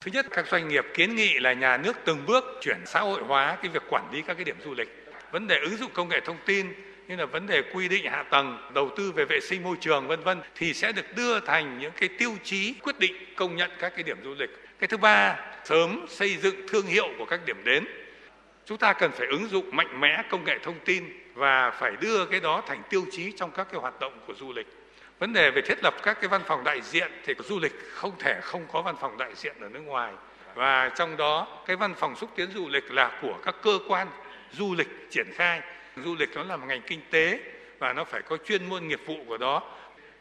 Thứ 0.00 0.10
nhất, 0.12 0.26
các 0.30 0.46
doanh 0.50 0.68
nghiệp 0.68 0.84
kiến 0.96 1.16
nghị 1.16 1.38
là 1.40 1.52
nhà 1.52 1.76
nước 1.76 1.96
từng 2.06 2.26
bước 2.26 2.44
chuyển 2.60 2.78
xã 2.86 3.00
hội 3.00 3.22
hóa 3.26 3.58
cái 3.62 3.70
việc 3.70 3.82
quản 3.90 4.12
lý 4.12 4.22
các 4.26 4.34
cái 4.34 4.44
điểm 4.44 4.56
du 4.64 4.74
lịch. 4.74 4.88
Vấn 5.32 5.46
đề 5.46 5.56
ứng 5.64 5.76
dụng 5.76 5.90
công 5.94 6.08
nghệ 6.08 6.20
thông 6.26 6.38
tin 6.46 6.66
như 7.08 7.16
là 7.16 7.26
vấn 7.26 7.46
đề 7.46 7.62
quy 7.62 7.88
định 7.88 8.04
hạ 8.10 8.22
tầng, 8.22 8.58
đầu 8.74 8.90
tư 8.96 9.12
về 9.12 9.24
vệ 9.24 9.40
sinh 9.40 9.62
môi 9.62 9.76
trường 9.80 10.08
vân 10.08 10.20
vân 10.20 10.40
thì 10.54 10.74
sẽ 10.74 10.92
được 10.92 11.16
đưa 11.16 11.40
thành 11.40 11.78
những 11.78 11.92
cái 11.96 12.08
tiêu 12.08 12.32
chí 12.44 12.74
quyết 12.82 12.98
định 12.98 13.12
công 13.36 13.56
nhận 13.56 13.70
các 13.78 13.92
cái 13.96 14.02
điểm 14.02 14.16
du 14.24 14.34
lịch. 14.38 14.50
Cái 14.78 14.88
thứ 14.88 14.96
ba, 14.96 15.36
sớm 15.64 16.06
xây 16.08 16.36
dựng 16.36 16.66
thương 16.68 16.86
hiệu 16.86 17.08
của 17.18 17.24
các 17.24 17.40
điểm 17.46 17.64
đến. 17.64 17.84
Chúng 18.66 18.78
ta 18.78 18.92
cần 18.92 19.12
phải 19.12 19.26
ứng 19.26 19.48
dụng 19.48 19.76
mạnh 19.76 20.00
mẽ 20.00 20.22
công 20.30 20.44
nghệ 20.44 20.58
thông 20.62 20.78
tin 20.84 21.04
và 21.34 21.70
phải 21.70 21.92
đưa 22.00 22.26
cái 22.26 22.40
đó 22.40 22.62
thành 22.66 22.82
tiêu 22.90 23.04
chí 23.12 23.32
trong 23.36 23.50
các 23.50 23.66
cái 23.72 23.80
hoạt 23.80 24.00
động 24.00 24.18
của 24.26 24.34
du 24.34 24.52
lịch 24.52 24.66
vấn 25.22 25.32
đề 25.32 25.50
về 25.50 25.62
thiết 25.62 25.82
lập 25.82 25.94
các 26.02 26.20
cái 26.20 26.28
văn 26.28 26.42
phòng 26.46 26.64
đại 26.64 26.80
diện 26.80 27.10
thì 27.24 27.34
du 27.44 27.58
lịch 27.58 27.72
không 27.92 28.12
thể 28.18 28.40
không 28.42 28.66
có 28.72 28.82
văn 28.82 28.96
phòng 29.00 29.18
đại 29.18 29.34
diện 29.34 29.56
ở 29.60 29.68
nước 29.68 29.80
ngoài 29.80 30.12
và 30.54 30.88
trong 30.88 31.16
đó 31.16 31.62
cái 31.66 31.76
văn 31.76 31.94
phòng 31.94 32.16
xúc 32.16 32.30
tiến 32.36 32.50
du 32.54 32.68
lịch 32.68 32.92
là 32.92 33.18
của 33.22 33.38
các 33.44 33.54
cơ 33.62 33.78
quan 33.88 34.08
du 34.52 34.74
lịch 34.74 35.10
triển 35.10 35.26
khai 35.34 35.60
du 35.96 36.16
lịch 36.18 36.30
nó 36.34 36.42
là 36.42 36.56
một 36.56 36.66
ngành 36.68 36.82
kinh 36.82 37.00
tế 37.10 37.40
và 37.78 37.92
nó 37.92 38.04
phải 38.04 38.22
có 38.22 38.36
chuyên 38.36 38.68
môn 38.68 38.88
nghiệp 38.88 39.00
vụ 39.06 39.16
của 39.26 39.36
đó 39.36 39.62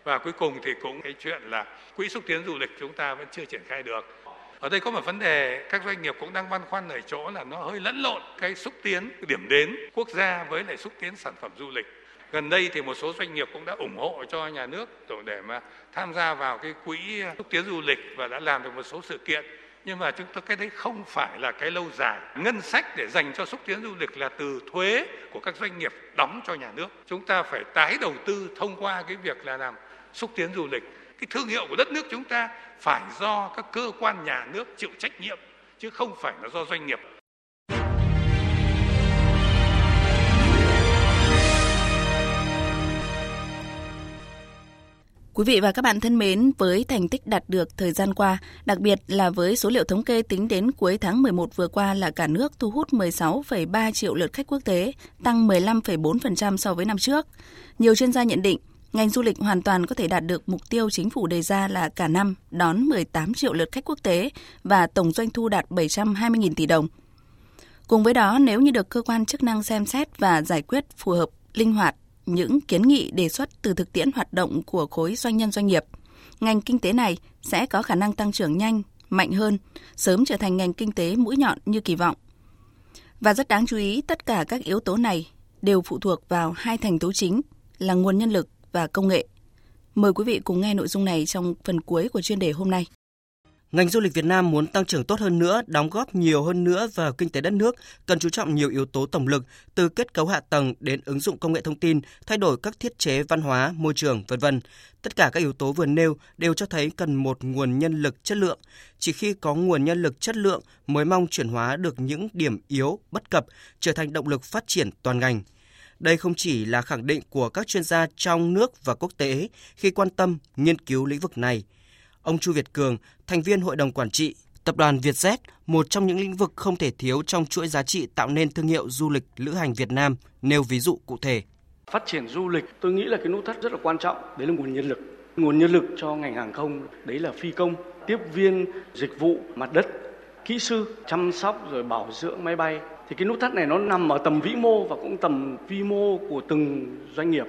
và 0.04 0.18
cuối 0.18 0.34
cùng 0.34 0.60
thì 0.64 0.74
cũng 0.82 1.02
cái 1.02 1.14
chuyện 1.20 1.42
là 1.42 1.66
quỹ 1.96 2.10
xúc 2.10 2.24
tiến 2.28 2.44
du 2.46 2.58
lịch 2.58 2.70
chúng 2.80 2.94
ta 2.94 3.14
vẫn 3.14 3.28
chưa 3.32 3.46
triển 3.46 3.62
khai 3.68 3.84
được. 3.84 4.18
Ở 4.60 4.70
đây 4.70 4.80
có 4.80 4.92
một 4.92 5.06
vấn 5.06 5.20
đề, 5.20 5.66
các 5.70 5.82
doanh 5.86 6.02
nghiệp 6.02 6.16
cũng 6.20 6.34
đang 6.34 6.50
băn 6.50 6.62
khoăn 6.70 6.90
ở 6.90 7.02
chỗ 7.02 7.32
là 7.32 7.44
nó 7.44 7.58
hơi 7.58 7.80
lẫn 7.80 8.02
lộn 8.02 8.22
cái 8.38 8.56
xúc 8.56 8.74
tiến 8.84 9.10
điểm 9.28 9.48
đến 9.50 9.76
quốc 9.94 10.10
gia 10.10 10.44
với 10.44 10.64
lại 10.64 10.78
xúc 10.78 10.94
tiến 11.00 11.16
sản 11.16 11.34
phẩm 11.42 11.52
du 11.58 11.70
lịch. 11.70 11.86
Gần 12.32 12.50
đây 12.50 12.70
thì 12.74 12.82
một 12.82 12.94
số 12.94 13.14
doanh 13.14 13.34
nghiệp 13.34 13.50
cũng 13.54 13.66
đã 13.66 13.74
ủng 13.74 13.98
hộ 13.98 14.24
cho 14.30 14.48
nhà 14.48 14.66
nước 14.66 14.90
để 15.26 15.42
mà 15.42 15.60
tham 15.92 16.14
gia 16.14 16.34
vào 16.34 16.58
cái 16.58 16.74
quỹ 16.86 17.24
xúc 17.38 17.48
tiến 17.50 17.64
du 17.66 17.82
lịch 17.82 18.00
và 18.16 18.28
đã 18.28 18.40
làm 18.40 18.64
được 18.64 18.76
một 18.76 18.84
số 18.84 19.02
sự 19.04 19.18
kiện 19.18 19.46
nhưng 19.86 20.00
mà 20.00 20.12
chúng 20.12 20.28
tôi 20.34 20.42
cái 20.42 20.58
đấy 20.58 20.70
không 20.70 21.04
phải 21.08 21.40
là 21.40 21.52
cái 21.52 21.72
lâu 21.72 21.90
dài. 21.98 22.20
Ngân 22.36 22.62
sách 22.62 22.86
để 22.98 23.08
dành 23.08 23.34
cho 23.34 23.46
xúc 23.46 23.60
tiến 23.66 23.82
du 23.84 23.96
lịch 24.00 24.18
là 24.18 24.30
từ 24.30 24.62
thuế 24.72 25.08
của 25.32 25.40
các 25.40 25.56
doanh 25.56 25.78
nghiệp 25.80 25.94
đóng 26.16 26.42
cho 26.48 26.54
nhà 26.54 26.72
nước. 26.76 26.88
Chúng 27.08 27.26
ta 27.26 27.44
phải 27.44 27.64
tái 27.74 27.98
đầu 28.02 28.14
tư 28.26 28.50
thông 28.56 28.76
qua 28.84 29.04
cái 29.08 29.18
việc 29.24 29.46
là 29.46 29.58
làm 29.58 29.76
xúc 30.14 30.32
tiến 30.36 30.54
du 30.56 30.68
lịch. 30.72 30.84
Cái 31.20 31.28
thương 31.30 31.48
hiệu 31.48 31.66
của 31.70 31.76
đất 31.76 31.88
nước 31.92 32.06
chúng 32.12 32.24
ta 32.24 32.50
phải 32.80 33.02
do 33.20 33.52
các 33.56 33.66
cơ 33.72 33.92
quan 34.00 34.26
nhà 34.26 34.48
nước 34.54 34.68
chịu 34.78 34.90
trách 34.98 35.22
nhiệm, 35.22 35.40
chứ 35.80 35.90
không 35.90 36.16
phải 36.22 36.34
là 36.42 36.50
do 36.50 36.66
doanh 36.66 36.88
nghiệp. 36.88 37.00
Quý 45.34 45.44
vị 45.44 45.60
và 45.60 45.72
các 45.72 45.82
bạn 45.82 46.00
thân 46.00 46.18
mến, 46.18 46.52
với 46.58 46.84
thành 46.84 47.10
tích 47.10 47.28
đạt 47.28 47.44
được 47.48 47.78
thời 47.78 47.92
gian 47.92 48.14
qua, 48.14 48.38
đặc 48.66 48.80
biệt 48.80 49.00
là 49.08 49.30
với 49.30 49.56
số 49.56 49.70
liệu 49.70 49.84
thống 49.84 50.04
kê 50.04 50.22
tính 50.22 50.48
đến 50.48 50.72
cuối 50.72 50.98
tháng 50.98 51.22
11 51.22 51.56
vừa 51.56 51.68
qua 51.68 51.94
là 51.94 52.12
cả 52.12 52.28
nước 52.28 52.60
thu 52.60 52.72
hút 52.72 52.88
16,3 52.94 53.92
triệu 53.92 54.16
lượt 54.16 54.34
khách 54.34 54.48
quốc 54.48 54.60
tế, 54.66 54.94
tăng 55.24 55.48
15,4% 55.48 56.58
so 56.58 56.74
với 56.74 56.86
năm 56.86 56.98
trước. 56.98 57.28
Nhiều 57.80 57.96
chuyên 57.96 58.12
gia 58.12 58.24
nhận 58.24 58.42
định, 58.42 58.58
ngành 58.94 59.10
du 59.10 59.22
lịch 59.22 59.38
hoàn 59.40 59.62
toàn 59.62 59.86
có 59.86 59.96
thể 59.96 60.08
đạt 60.08 60.26
được 60.26 60.50
mục 60.50 60.70
tiêu 60.70 60.90
chính 60.90 61.10
phủ 61.10 61.28
đề 61.28 61.42
ra 61.42 61.68
là 61.68 61.90
cả 61.90 62.08
năm 62.08 62.36
đón 62.52 62.82
18 62.82 63.34
triệu 63.34 63.54
lượt 63.54 63.70
khách 63.72 63.86
quốc 63.86 64.00
tế 64.04 64.30
và 64.64 64.88
tổng 64.88 65.12
doanh 65.12 65.30
thu 65.30 65.50
đạt 65.50 65.66
720.000 65.70 66.54
tỷ 66.56 66.66
đồng. 66.66 66.88
Cùng 67.88 68.04
với 68.04 68.14
đó, 68.14 68.40
nếu 68.42 68.62
như 68.62 68.72
được 68.72 68.90
cơ 68.90 69.02
quan 69.02 69.26
chức 69.26 69.44
năng 69.44 69.64
xem 69.64 69.86
xét 69.86 70.20
và 70.20 70.42
giải 70.42 70.62
quyết 70.62 70.86
phù 70.98 71.12
hợp, 71.12 71.30
linh 71.54 71.74
hoạt 71.74 71.96
những 72.26 72.62
kiến 72.62 72.82
nghị 72.82 73.12
đề 73.12 73.30
xuất 73.30 73.50
từ 73.62 73.74
thực 73.74 73.94
tiễn 73.94 74.12
hoạt 74.12 74.34
động 74.34 74.64
của 74.64 74.88
khối 74.88 75.16
doanh 75.16 75.38
nhân 75.38 75.52
doanh 75.52 75.68
nghiệp, 75.68 75.86
ngành 76.40 76.62
kinh 76.62 76.80
tế 76.80 76.94
này 76.94 77.18
sẽ 77.42 77.66
có 77.66 77.82
khả 77.82 77.96
năng 77.96 78.14
tăng 78.14 78.32
trưởng 78.32 78.58
nhanh, 78.58 78.82
mạnh 79.10 79.32
hơn, 79.32 79.58
sớm 79.96 80.26
trở 80.26 80.38
thành 80.38 80.58
ngành 80.58 80.74
kinh 80.74 80.92
tế 80.92 81.16
mũi 81.16 81.38
nhọn 81.38 81.58
như 81.66 81.82
kỳ 81.82 81.96
vọng. 81.96 82.16
Và 83.20 83.34
rất 83.34 83.48
đáng 83.48 83.66
chú 83.66 83.78
ý, 83.78 84.02
tất 84.02 84.26
cả 84.26 84.46
các 84.48 84.64
yếu 84.64 84.80
tố 84.80 84.98
này 84.98 85.28
đều 85.62 85.82
phụ 85.82 86.00
thuộc 86.00 86.30
vào 86.30 86.52
hai 86.52 86.78
thành 86.78 87.00
tố 87.00 87.14
chính 87.14 87.42
là 87.78 87.94
nguồn 87.94 88.18
nhân 88.18 88.32
lực 88.32 88.50
và 88.72 88.88
công 88.88 89.08
nghệ. 89.08 89.28
Mời 89.96 90.14
quý 90.14 90.24
vị 90.24 90.40
cùng 90.44 90.62
nghe 90.62 90.74
nội 90.74 90.88
dung 90.88 91.06
này 91.06 91.26
trong 91.26 91.54
phần 91.64 91.82
cuối 91.82 92.10
của 92.10 92.22
chuyên 92.22 92.40
đề 92.40 92.52
hôm 92.52 92.72
nay. 92.72 92.86
Ngành 93.72 93.90
du 93.90 94.00
lịch 94.00 94.14
Việt 94.14 94.26
Nam 94.26 94.52
muốn 94.52 94.68
tăng 94.68 94.86
trưởng 94.86 95.04
tốt 95.04 95.20
hơn 95.20 95.40
nữa, 95.40 95.62
đóng 95.68 95.90
góp 95.90 96.16
nhiều 96.16 96.44
hơn 96.44 96.64
nữa 96.64 96.88
vào 96.96 97.14
kinh 97.14 97.30
tế 97.30 97.42
đất 97.42 97.54
nước, 97.54 97.76
cần 98.06 98.20
chú 98.20 98.30
trọng 98.30 98.56
nhiều 98.56 98.70
yếu 98.70 98.86
tố 98.86 99.06
tổng 99.06 99.28
lực 99.28 99.44
từ 99.76 99.90
kết 99.90 100.14
cấu 100.14 100.28
hạ 100.28 100.40
tầng 100.40 100.74
đến 100.80 101.02
ứng 101.06 101.20
dụng 101.20 101.38
công 101.38 101.54
nghệ 101.54 101.62
thông 101.62 101.80
tin, 101.80 102.00
thay 102.26 102.38
đổi 102.38 102.58
các 102.64 102.80
thiết 102.80 103.00
chế 103.00 103.24
văn 103.24 103.42
hóa, 103.42 103.74
môi 103.76 103.94
trường, 103.94 104.24
vân 104.28 104.40
vân. 104.40 104.60
Tất 105.02 105.16
cả 105.16 105.30
các 105.34 105.40
yếu 105.40 105.54
tố 105.54 105.72
vừa 105.74 105.86
nêu 105.86 106.18
đều 106.38 106.54
cho 106.54 106.66
thấy 106.66 106.92
cần 106.98 107.16
một 107.16 107.44
nguồn 107.44 107.80
nhân 107.80 108.02
lực 108.02 108.24
chất 108.24 108.38
lượng. 108.38 108.60
Chỉ 109.00 109.12
khi 109.12 109.34
có 109.34 109.56
nguồn 109.56 109.86
nhân 109.86 110.02
lực 110.02 110.22
chất 110.22 110.38
lượng 110.38 110.62
mới 110.88 111.06
mong 111.06 111.28
chuyển 111.28 111.48
hóa 111.48 111.76
được 111.76 112.00
những 112.00 112.28
điểm 112.34 112.58
yếu, 112.68 113.00
bất 113.12 113.30
cập 113.30 113.46
trở 113.80 113.94
thành 113.94 114.14
động 114.14 114.28
lực 114.28 114.44
phát 114.44 114.64
triển 114.68 114.90
toàn 115.04 115.20
ngành. 115.20 115.42
Đây 116.00 116.18
không 116.18 116.34
chỉ 116.36 116.66
là 116.66 116.82
khẳng 116.82 117.08
định 117.08 117.22
của 117.30 117.50
các 117.50 117.68
chuyên 117.68 117.84
gia 117.84 118.08
trong 118.16 118.54
nước 118.54 118.86
và 118.86 118.96
quốc 118.96 119.12
tế 119.18 119.50
khi 119.76 119.92
quan 119.92 120.10
tâm 120.10 120.38
nghiên 120.56 120.80
cứu 120.80 121.06
lĩnh 121.06 121.20
vực 121.20 121.38
này– 121.38 121.64
Ông 122.24 122.38
Chu 122.38 122.54
Việt 122.54 122.74
Cường, 122.74 122.98
thành 123.28 123.42
viên 123.42 123.62
Hội 123.62 123.76
đồng 123.76 123.92
Quản 123.92 124.10
trị, 124.10 124.36
Tập 124.64 124.78
đoàn 124.78 124.98
Vietjet, 124.98 125.38
một 125.68 125.90
trong 125.90 126.08
những 126.08 126.20
lĩnh 126.20 126.34
vực 126.34 126.52
không 126.56 126.76
thể 126.76 126.92
thiếu 126.92 127.22
trong 127.24 127.46
chuỗi 127.46 127.68
giá 127.68 127.84
trị 127.84 128.08
tạo 128.16 128.28
nên 128.28 128.52
thương 128.52 128.68
hiệu 128.68 128.90
du 128.90 129.10
lịch 129.10 129.24
lữ 129.38 129.54
hành 129.54 129.74
Việt 129.74 129.92
Nam, 129.92 130.16
nêu 130.42 130.64
ví 130.64 130.80
dụ 130.80 131.00
cụ 131.06 131.18
thể. 131.22 131.42
Phát 131.92 132.04
triển 132.06 132.28
du 132.28 132.50
lịch, 132.50 132.66
tôi 132.80 132.94
nghĩ 132.94 133.04
là 133.04 133.18
cái 133.18 133.28
nút 133.28 133.46
thắt 133.46 133.62
rất 133.62 133.72
là 133.72 133.78
quan 133.84 133.98
trọng, 133.98 134.18
đấy 134.38 134.48
là 134.48 134.54
nguồn 134.54 134.74
nhân 134.74 134.90
lực. 134.90 135.00
Nguồn 135.38 135.60
nhân 135.60 135.72
lực 135.72 135.84
cho 135.98 136.16
ngành 136.16 136.36
hàng 136.36 136.54
không, 136.54 136.88
đấy 137.06 137.20
là 137.20 137.32
phi 137.32 137.52
công, 137.52 137.76
tiếp 138.08 138.18
viên, 138.34 138.66
dịch 138.94 139.20
vụ, 139.20 139.40
mặt 139.56 139.74
đất, 139.74 139.88
kỹ 140.46 140.60
sư, 140.60 140.96
chăm 141.08 141.32
sóc 141.32 141.68
rồi 141.72 141.84
bảo 141.84 142.10
dưỡng 142.12 142.44
máy 142.44 142.56
bay. 142.56 142.80
Thì 143.10 143.16
cái 143.16 143.26
nút 143.26 143.40
thắt 143.42 143.54
này 143.54 143.66
nó 143.66 143.78
nằm 143.78 144.12
ở 144.12 144.18
tầm 144.18 144.42
vĩ 144.42 144.56
mô 144.56 144.88
và 144.88 144.96
cũng 144.96 145.18
tầm 145.18 145.58
vi 145.68 145.84
mô 145.84 146.18
của 146.18 146.42
từng 146.50 146.96
doanh 147.16 147.32
nghiệp. 147.32 147.46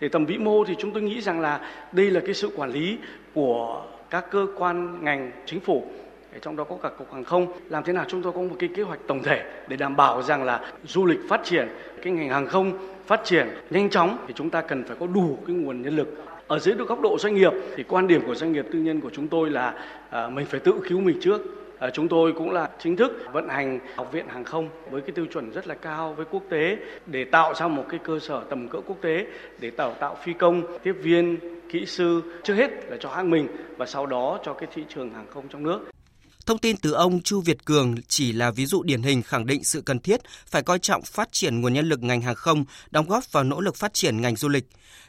Thì 0.00 0.08
tầm 0.08 0.26
vĩ 0.26 0.38
mô 0.38 0.64
thì 0.64 0.74
chúng 0.78 0.92
tôi 0.92 1.02
nghĩ 1.02 1.20
rằng 1.20 1.40
là 1.40 1.70
đây 1.92 2.10
là 2.10 2.20
cái 2.24 2.34
sự 2.34 2.50
quản 2.56 2.70
lý 2.72 2.98
của 3.34 3.86
các 4.10 4.30
cơ 4.30 4.46
quan 4.56 5.04
ngành 5.04 5.30
chính 5.46 5.60
phủ. 5.60 5.84
Trong 6.42 6.56
đó 6.56 6.64
có 6.64 6.76
cả 6.82 6.88
cục 6.98 7.12
hàng 7.12 7.24
không. 7.24 7.46
Làm 7.68 7.84
thế 7.84 7.92
nào 7.92 8.04
chúng 8.08 8.22
tôi 8.22 8.32
có 8.32 8.40
một 8.40 8.56
cái 8.58 8.68
kế 8.76 8.82
hoạch 8.82 9.00
tổng 9.06 9.22
thể 9.22 9.44
để 9.68 9.76
đảm 9.76 9.96
bảo 9.96 10.22
rằng 10.22 10.44
là 10.44 10.72
du 10.84 11.06
lịch 11.06 11.18
phát 11.28 11.40
triển 11.44 11.68
cái 12.02 12.12
ngành 12.12 12.28
hàng 12.28 12.46
không 12.46 12.78
phát 13.06 13.20
triển 13.24 13.48
nhanh 13.70 13.90
chóng. 13.90 14.18
Thì 14.26 14.34
chúng 14.36 14.50
ta 14.50 14.60
cần 14.60 14.84
phải 14.84 14.96
có 15.00 15.06
đủ 15.06 15.38
cái 15.46 15.56
nguồn 15.56 15.82
nhân 15.82 15.96
lực. 15.96 16.24
Ở 16.46 16.58
dưới 16.58 16.74
góc 16.74 17.00
độ 17.00 17.18
doanh 17.18 17.34
nghiệp 17.34 17.52
thì 17.76 17.82
quan 17.82 18.06
điểm 18.06 18.26
của 18.26 18.34
doanh 18.34 18.52
nghiệp 18.52 18.66
tư 18.72 18.78
nhân 18.78 19.00
của 19.00 19.10
chúng 19.10 19.28
tôi 19.28 19.50
là 19.50 19.74
à, 20.10 20.28
mình 20.28 20.46
phải 20.46 20.60
tự 20.60 20.72
cứu 20.88 21.00
mình 21.00 21.18
trước. 21.20 21.59
Ờ, 21.80 21.90
chúng 21.94 22.08
tôi 22.08 22.32
cũng 22.32 22.50
là 22.50 22.70
chính 22.82 22.96
thức 22.96 23.12
vận 23.32 23.48
hành 23.48 23.80
học 23.96 24.12
viện 24.12 24.26
hàng 24.28 24.44
không 24.44 24.68
với 24.90 25.00
cái 25.00 25.10
tiêu 25.10 25.26
chuẩn 25.32 25.50
rất 25.50 25.66
là 25.66 25.74
cao 25.74 26.14
với 26.14 26.26
quốc 26.30 26.42
tế 26.50 26.76
để 27.06 27.24
tạo 27.24 27.54
ra 27.54 27.68
một 27.68 27.84
cái 27.88 28.00
cơ 28.04 28.18
sở 28.18 28.44
tầm 28.50 28.68
cỡ 28.68 28.78
quốc 28.86 28.96
tế 29.02 29.26
để 29.60 29.70
tạo 29.70 29.94
tạo 30.00 30.16
phi 30.24 30.32
công 30.32 30.78
tiếp 30.82 30.92
viên 31.02 31.38
kỹ 31.72 31.86
sư 31.86 32.22
trước 32.44 32.54
hết 32.54 32.70
là 32.88 32.96
cho 33.00 33.10
hãng 33.10 33.30
mình 33.30 33.48
và 33.76 33.86
sau 33.86 34.06
đó 34.06 34.38
cho 34.44 34.54
cái 34.54 34.68
thị 34.74 34.82
trường 34.94 35.14
hàng 35.14 35.26
không 35.34 35.48
trong 35.48 35.62
nước. 35.62 35.80
Thông 36.46 36.58
tin 36.58 36.76
từ 36.76 36.92
ông 36.92 37.22
Chu 37.22 37.40
Việt 37.40 37.64
Cường 37.64 37.94
chỉ 38.08 38.32
là 38.32 38.50
ví 38.50 38.66
dụ 38.66 38.82
điển 38.82 39.02
hình 39.02 39.22
khẳng 39.22 39.46
định 39.46 39.64
sự 39.64 39.82
cần 39.82 39.98
thiết 39.98 40.20
phải 40.46 40.62
coi 40.62 40.78
trọng 40.78 41.02
phát 41.02 41.32
triển 41.32 41.60
nguồn 41.60 41.72
nhân 41.72 41.88
lực 41.88 42.02
ngành 42.02 42.22
hàng 42.22 42.34
không, 42.34 42.64
đóng 42.90 43.08
góp 43.08 43.32
vào 43.32 43.44
nỗ 43.44 43.60
lực 43.60 43.76
phát 43.76 43.94
triển 43.94 44.20
ngành 44.20 44.36
du 44.36 44.48
lịch. 44.48 44.64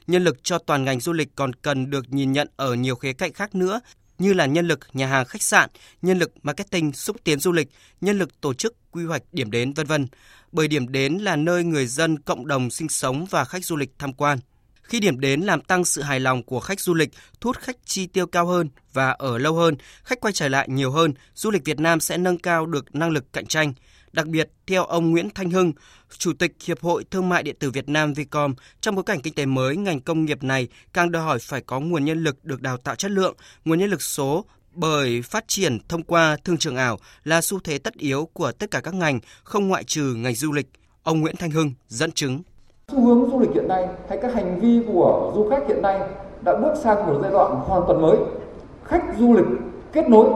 Nhân 0.08 0.24
lực 0.24 0.44
cho 0.44 0.58
toàn 0.58 0.84
ngành 0.84 1.00
du 1.00 1.14
lịch 1.14 1.30
còn 1.36 1.54
cần 1.54 1.90
được 1.90 2.06
nhìn 2.10 2.32
nhận 2.32 2.48
ở 2.56 2.74
nhiều 2.74 2.96
khía 2.96 3.14
cạnh 3.14 3.34
khác 3.34 3.56
nữa 3.56 3.82
như 4.22 4.34
là 4.34 4.46
nhân 4.46 4.68
lực 4.68 4.80
nhà 4.94 5.08
hàng 5.08 5.26
khách 5.26 5.44
sạn, 5.44 5.70
nhân 6.02 6.20
lực 6.20 6.32
marketing 6.44 6.94
xúc 6.94 7.18
tiến 7.24 7.40
du 7.40 7.52
lịch, 7.52 7.68
nhân 8.02 8.20
lực 8.20 8.42
tổ 8.42 8.54
chức 8.54 8.76
quy 8.92 9.06
hoạch 9.06 9.24
điểm 9.32 9.52
đến 9.52 9.74
vân 9.74 9.88
vân. 9.88 10.08
Bởi 10.52 10.68
điểm 10.68 10.92
đến 10.92 11.14
là 11.14 11.36
nơi 11.36 11.64
người 11.64 11.88
dân 11.88 12.20
cộng 12.20 12.48
đồng 12.48 12.70
sinh 12.70 12.90
sống 12.90 13.26
và 13.26 13.46
khách 13.46 13.66
du 13.66 13.76
lịch 13.76 13.92
tham 14.00 14.14
quan. 14.14 14.40
Khi 14.82 15.00
điểm 15.00 15.20
đến 15.20 15.42
làm 15.42 15.62
tăng 15.62 15.86
sự 15.86 16.02
hài 16.02 16.20
lòng 16.20 16.44
của 16.44 16.60
khách 16.60 16.80
du 16.80 16.94
lịch, 16.94 17.10
thu 17.42 17.48
hút 17.48 17.58
khách 17.58 17.78
chi 17.86 18.08
tiêu 18.08 18.28
cao 18.28 18.46
hơn 18.46 18.70
và 18.94 19.12
ở 19.12 19.38
lâu 19.38 19.54
hơn, 19.54 19.76
khách 20.04 20.20
quay 20.22 20.34
trở 20.34 20.48
lại 20.50 20.68
nhiều 20.70 20.92
hơn, 20.92 21.14
du 21.36 21.52
lịch 21.52 21.66
Việt 21.66 21.80
Nam 21.80 22.00
sẽ 22.00 22.18
nâng 22.18 22.38
cao 22.38 22.66
được 22.66 22.96
năng 22.96 23.10
lực 23.10 23.34
cạnh 23.34 23.46
tranh. 23.46 23.74
Đặc 24.14 24.28
biệt, 24.28 24.50
theo 24.68 24.86
ông 24.86 25.12
Nguyễn 25.12 25.30
Thanh 25.36 25.50
Hưng, 25.50 25.74
Chủ 26.18 26.34
tịch 26.34 26.52
Hiệp 26.66 26.82
hội 26.82 27.04
Thương 27.12 27.30
mại 27.30 27.44
Điện 27.44 27.56
tử 27.60 27.72
Việt 27.72 27.90
Nam 27.90 28.14
Vicom, 28.14 28.54
trong 28.82 28.96
bối 28.96 29.04
cảnh 29.04 29.22
kinh 29.22 29.34
tế 29.34 29.46
mới, 29.46 29.78
ngành 29.78 30.00
công 30.00 30.26
nghiệp 30.26 30.44
này 30.44 30.68
càng 30.94 31.12
đòi 31.12 31.24
hỏi 31.24 31.40
phải 31.42 31.62
có 31.62 31.80
nguồn 31.80 32.06
nhân 32.06 32.24
lực 32.24 32.46
được 32.46 32.62
đào 32.62 32.78
tạo 32.78 32.96
chất 32.96 33.12
lượng, 33.12 33.36
nguồn 33.66 33.80
nhân 33.80 33.90
lực 33.90 34.02
số 34.02 34.46
bởi 34.74 35.22
phát 35.22 35.48
triển 35.48 35.78
thông 35.90 36.04
qua 36.04 36.38
thương 36.44 36.58
trường 36.58 36.76
ảo 36.76 36.98
là 37.24 37.42
xu 37.42 37.60
thế 37.60 37.78
tất 37.78 37.94
yếu 37.94 38.30
của 38.34 38.52
tất 38.52 38.72
cả 38.72 38.82
các 38.82 38.94
ngành, 38.94 39.20
không 39.44 39.68
ngoại 39.68 39.84
trừ 39.84 40.14
ngành 40.18 40.36
du 40.36 40.52
lịch. 40.52 40.68
Ông 41.04 41.22
Nguyễn 41.22 41.36
Thanh 41.36 41.52
Hưng 41.52 41.74
dẫn 41.88 42.12
chứng 42.12 42.42
xu 42.92 43.06
hướng 43.06 43.32
du 43.32 43.40
lịch 43.40 43.50
hiện 43.54 43.68
nay 43.68 43.88
hay 44.10 44.20
các 44.22 44.34
hành 44.34 44.60
vi 44.60 44.80
của 44.88 45.32
du 45.36 45.50
khách 45.50 45.64
hiện 45.68 45.82
nay 45.82 46.00
đã 46.42 46.58
bước 46.58 46.74
sang 46.84 47.08
một 47.08 47.20
giai 47.22 47.32
đoạn 47.32 47.52
hoàn 47.56 47.82
toàn 47.88 48.02
mới 48.02 48.18
khách 48.84 49.04
du 49.20 49.34
lịch 49.34 49.46
kết 49.94 50.10
nối 50.10 50.30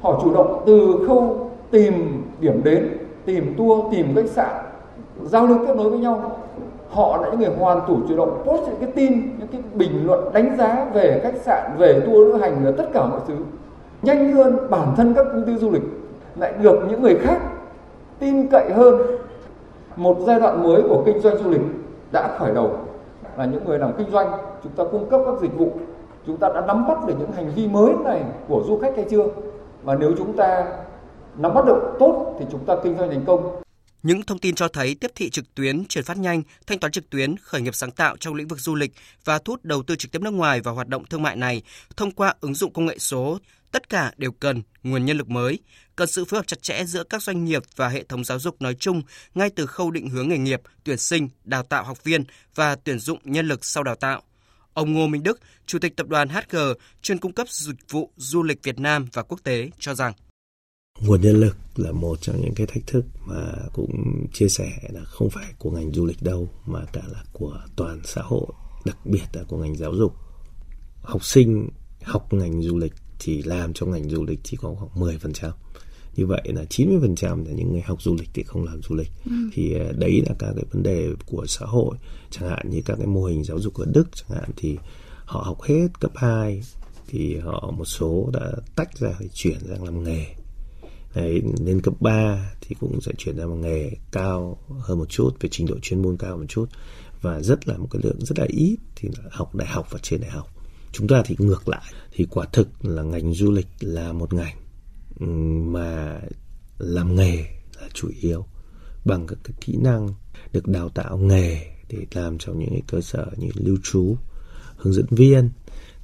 họ 0.00 0.20
chủ 0.22 0.34
động 0.34 0.62
từ 0.66 1.04
khâu 1.06 1.49
tìm 1.70 2.24
điểm 2.40 2.60
đến, 2.64 2.88
tìm 3.24 3.54
tour, 3.58 3.92
tìm 3.92 4.14
khách 4.14 4.28
sạn, 4.28 4.64
giao 5.22 5.46
lưu 5.46 5.58
kết 5.66 5.76
nối 5.76 5.90
với 5.90 5.98
nhau. 5.98 6.36
Họ 6.88 7.16
là 7.16 7.30
những 7.30 7.40
người 7.40 7.58
hoàn 7.58 7.80
thủ 7.86 7.96
chủ 8.08 8.16
động 8.16 8.42
post 8.44 8.62
những 8.62 8.80
cái 8.80 8.90
tin, 8.94 9.12
những 9.38 9.48
cái 9.52 9.60
bình 9.74 10.06
luận 10.06 10.32
đánh 10.32 10.56
giá 10.58 10.86
về 10.94 11.20
khách 11.22 11.36
sạn, 11.36 11.70
về 11.78 12.00
tour 12.00 12.28
lữ 12.28 12.34
hành 12.34 12.56
và 12.64 12.70
tất 12.76 12.84
cả 12.92 13.06
mọi 13.06 13.20
thứ. 13.28 13.34
Nhanh 14.02 14.32
hơn 14.32 14.70
bản 14.70 14.88
thân 14.96 15.14
các 15.14 15.26
công 15.32 15.44
ty 15.46 15.56
du 15.56 15.70
lịch, 15.70 15.82
lại 16.36 16.52
được 16.62 16.80
những 16.90 17.02
người 17.02 17.18
khác 17.20 17.38
tin 18.18 18.46
cậy 18.46 18.72
hơn. 18.72 19.00
Một 19.96 20.16
giai 20.26 20.40
đoạn 20.40 20.62
mới 20.62 20.82
của 20.82 21.02
kinh 21.06 21.20
doanh 21.20 21.36
du 21.36 21.50
lịch 21.50 21.60
đã 22.12 22.36
khởi 22.38 22.54
đầu. 22.54 22.70
Là 23.36 23.44
những 23.44 23.64
người 23.64 23.78
làm 23.78 23.92
kinh 23.98 24.10
doanh, 24.10 24.30
chúng 24.62 24.72
ta 24.72 24.84
cung 24.92 25.10
cấp 25.10 25.20
các 25.26 25.34
dịch 25.40 25.58
vụ. 25.58 25.70
Chúng 26.26 26.36
ta 26.36 26.48
đã 26.54 26.60
nắm 26.60 26.88
bắt 26.88 27.06
được 27.06 27.14
những 27.18 27.32
hành 27.32 27.50
vi 27.54 27.68
mới 27.68 27.92
này 28.04 28.22
của 28.48 28.62
du 28.66 28.78
khách 28.78 28.96
hay 28.96 29.04
chưa? 29.10 29.24
Và 29.84 29.94
nếu 29.94 30.12
chúng 30.18 30.32
ta 30.32 30.64
nắm 31.38 31.54
bắt 31.54 31.64
được 31.66 31.96
tốt 31.98 32.36
thì 32.40 32.46
chúng 32.52 32.64
ta 32.66 32.74
kinh 32.84 32.96
doanh 32.98 33.10
thành 33.10 33.24
công. 33.26 33.62
Những 34.02 34.22
thông 34.22 34.38
tin 34.38 34.54
cho 34.54 34.68
thấy 34.68 34.94
tiếp 34.94 35.10
thị 35.14 35.30
trực 35.30 35.54
tuyến, 35.54 35.84
chuyển 35.84 36.04
phát 36.04 36.16
nhanh, 36.16 36.42
thanh 36.66 36.78
toán 36.78 36.92
trực 36.92 37.10
tuyến, 37.10 37.36
khởi 37.36 37.60
nghiệp 37.60 37.74
sáng 37.74 37.90
tạo 37.90 38.16
trong 38.16 38.34
lĩnh 38.34 38.48
vực 38.48 38.60
du 38.60 38.74
lịch 38.74 38.92
và 39.24 39.38
thu 39.38 39.52
hút 39.52 39.64
đầu 39.64 39.82
tư 39.82 39.96
trực 39.96 40.12
tiếp 40.12 40.22
nước 40.22 40.32
ngoài 40.32 40.60
vào 40.60 40.74
hoạt 40.74 40.88
động 40.88 41.04
thương 41.06 41.22
mại 41.22 41.36
này 41.36 41.62
thông 41.96 42.10
qua 42.10 42.34
ứng 42.40 42.54
dụng 42.54 42.72
công 42.72 42.86
nghệ 42.86 42.98
số, 42.98 43.38
tất 43.72 43.88
cả 43.88 44.12
đều 44.16 44.32
cần 44.32 44.62
nguồn 44.82 45.04
nhân 45.04 45.18
lực 45.18 45.28
mới, 45.28 45.58
cần 45.96 46.08
sự 46.08 46.24
phối 46.24 46.38
hợp 46.38 46.46
chặt 46.46 46.62
chẽ 46.62 46.84
giữa 46.84 47.04
các 47.04 47.22
doanh 47.22 47.44
nghiệp 47.44 47.62
và 47.76 47.88
hệ 47.88 48.04
thống 48.04 48.24
giáo 48.24 48.38
dục 48.38 48.62
nói 48.62 48.74
chung 48.80 49.02
ngay 49.34 49.50
từ 49.50 49.66
khâu 49.66 49.90
định 49.90 50.08
hướng 50.08 50.28
nghề 50.28 50.38
nghiệp, 50.38 50.60
tuyển 50.84 50.98
sinh, 50.98 51.28
đào 51.44 51.62
tạo 51.62 51.84
học 51.84 52.04
viên 52.04 52.24
và 52.54 52.76
tuyển 52.84 52.98
dụng 52.98 53.18
nhân 53.24 53.48
lực 53.48 53.64
sau 53.64 53.82
đào 53.82 53.94
tạo. 53.94 54.22
Ông 54.74 54.92
Ngô 54.92 55.06
Minh 55.06 55.22
Đức, 55.22 55.40
Chủ 55.66 55.78
tịch 55.78 55.96
Tập 55.96 56.08
đoàn 56.08 56.28
HG, 56.28 56.56
chuyên 57.02 57.18
cung 57.18 57.32
cấp 57.32 57.48
dịch 57.50 57.90
vụ 57.90 58.12
du 58.16 58.42
lịch 58.42 58.62
Việt 58.62 58.78
Nam 58.78 59.06
và 59.12 59.22
quốc 59.22 59.40
tế 59.44 59.70
cho 59.78 59.94
rằng 59.94 60.12
nguồn 61.00 61.20
nhân 61.20 61.36
lực 61.36 61.56
là 61.76 61.92
một 61.92 62.18
trong 62.20 62.40
những 62.40 62.54
cái 62.54 62.66
thách 62.66 62.86
thức 62.86 63.04
mà 63.26 63.52
cũng 63.72 64.26
chia 64.32 64.48
sẻ 64.48 64.70
là 64.88 65.04
không 65.04 65.30
phải 65.30 65.52
của 65.58 65.70
ngành 65.70 65.92
du 65.92 66.06
lịch 66.06 66.22
đâu 66.22 66.48
mà 66.66 66.84
cả 66.92 67.02
là 67.12 67.24
của 67.32 67.58
toàn 67.76 68.00
xã 68.04 68.22
hội 68.22 68.46
đặc 68.84 69.06
biệt 69.06 69.24
là 69.32 69.42
của 69.48 69.56
ngành 69.56 69.76
giáo 69.76 69.94
dục. 69.94 70.14
Học 71.02 71.24
sinh 71.24 71.68
học 72.02 72.32
ngành 72.32 72.62
du 72.62 72.78
lịch 72.78 72.92
thì 73.18 73.42
làm 73.42 73.72
trong 73.72 73.90
ngành 73.90 74.10
du 74.10 74.24
lịch 74.24 74.40
chỉ 74.42 74.56
có 74.56 74.74
khoảng 74.74 75.18
10% 75.18 75.50
như 76.16 76.26
vậy 76.26 76.42
là 76.44 76.64
90% 76.70 77.46
là 77.46 77.52
những 77.52 77.72
người 77.72 77.80
học 77.80 78.02
du 78.02 78.14
lịch 78.14 78.28
thì 78.34 78.42
không 78.42 78.64
làm 78.64 78.80
du 78.82 78.94
lịch. 78.94 79.10
Ừ. 79.24 79.32
thì 79.52 79.74
à, 79.74 79.92
đấy 79.98 80.22
là 80.26 80.34
các 80.38 80.52
cái 80.56 80.64
vấn 80.70 80.82
đề 80.82 81.08
của 81.26 81.46
xã 81.48 81.66
hội. 81.66 81.96
Chẳng 82.30 82.48
hạn 82.48 82.70
như 82.70 82.82
các 82.84 82.94
cái 82.94 83.06
mô 83.06 83.24
hình 83.24 83.44
giáo 83.44 83.58
dục 83.58 83.74
ở 83.74 83.86
Đức 83.94 84.08
chẳng 84.14 84.38
hạn 84.38 84.50
thì 84.56 84.78
họ 85.24 85.42
học 85.42 85.62
hết 85.62 85.88
cấp 86.00 86.12
2 86.14 86.62
thì 87.08 87.36
họ 87.36 87.72
một 87.76 87.84
số 87.84 88.30
đã 88.32 88.52
tách 88.76 88.98
ra 88.98 89.14
để 89.20 89.28
chuyển 89.34 89.58
sang 89.68 89.84
làm 89.84 90.04
nghề 90.04 90.26
Đấy, 91.14 91.42
lên 91.64 91.80
cấp 91.80 91.94
3 92.00 92.52
thì 92.60 92.76
cũng 92.80 93.00
sẽ 93.00 93.12
chuyển 93.18 93.36
ra 93.36 93.46
một 93.46 93.54
nghề 93.54 93.90
cao 94.12 94.58
hơn 94.80 94.98
một 94.98 95.08
chút 95.08 95.30
về 95.40 95.48
trình 95.52 95.66
độ 95.66 95.76
chuyên 95.82 96.02
môn 96.02 96.16
cao 96.16 96.36
một 96.36 96.44
chút. 96.48 96.66
Và 97.20 97.42
rất 97.42 97.68
là 97.68 97.76
một 97.78 97.88
cái 97.90 98.02
lượng 98.04 98.18
rất 98.20 98.38
là 98.38 98.46
ít 98.48 98.76
thì 98.96 99.08
là 99.18 99.24
học 99.30 99.54
đại 99.54 99.68
học 99.68 99.86
và 99.90 99.98
trên 100.02 100.20
đại 100.20 100.30
học. 100.30 100.48
Chúng 100.92 101.08
ta 101.08 101.22
thì 101.26 101.36
ngược 101.38 101.68
lại 101.68 101.92
thì 102.12 102.26
quả 102.30 102.46
thực 102.52 102.84
là 102.84 103.02
ngành 103.02 103.34
du 103.34 103.50
lịch 103.50 103.66
là 103.80 104.12
một 104.12 104.34
ngành 104.34 104.56
mà 105.72 106.20
làm 106.78 107.14
nghề 107.14 107.36
là 107.80 107.88
chủ 107.94 108.10
yếu 108.20 108.46
bằng 109.04 109.26
các 109.26 109.38
cái 109.44 109.54
kỹ 109.60 109.76
năng 109.76 110.08
được 110.52 110.66
đào 110.66 110.88
tạo 110.88 111.18
nghề 111.18 111.66
để 111.88 112.06
làm 112.14 112.38
trong 112.38 112.58
những 112.58 112.70
cái 112.70 112.82
cơ 112.86 113.00
sở 113.00 113.26
như 113.36 113.48
lưu 113.54 113.76
trú 113.82 114.16
hướng 114.76 114.92
dẫn 114.92 115.06
viên. 115.10 115.50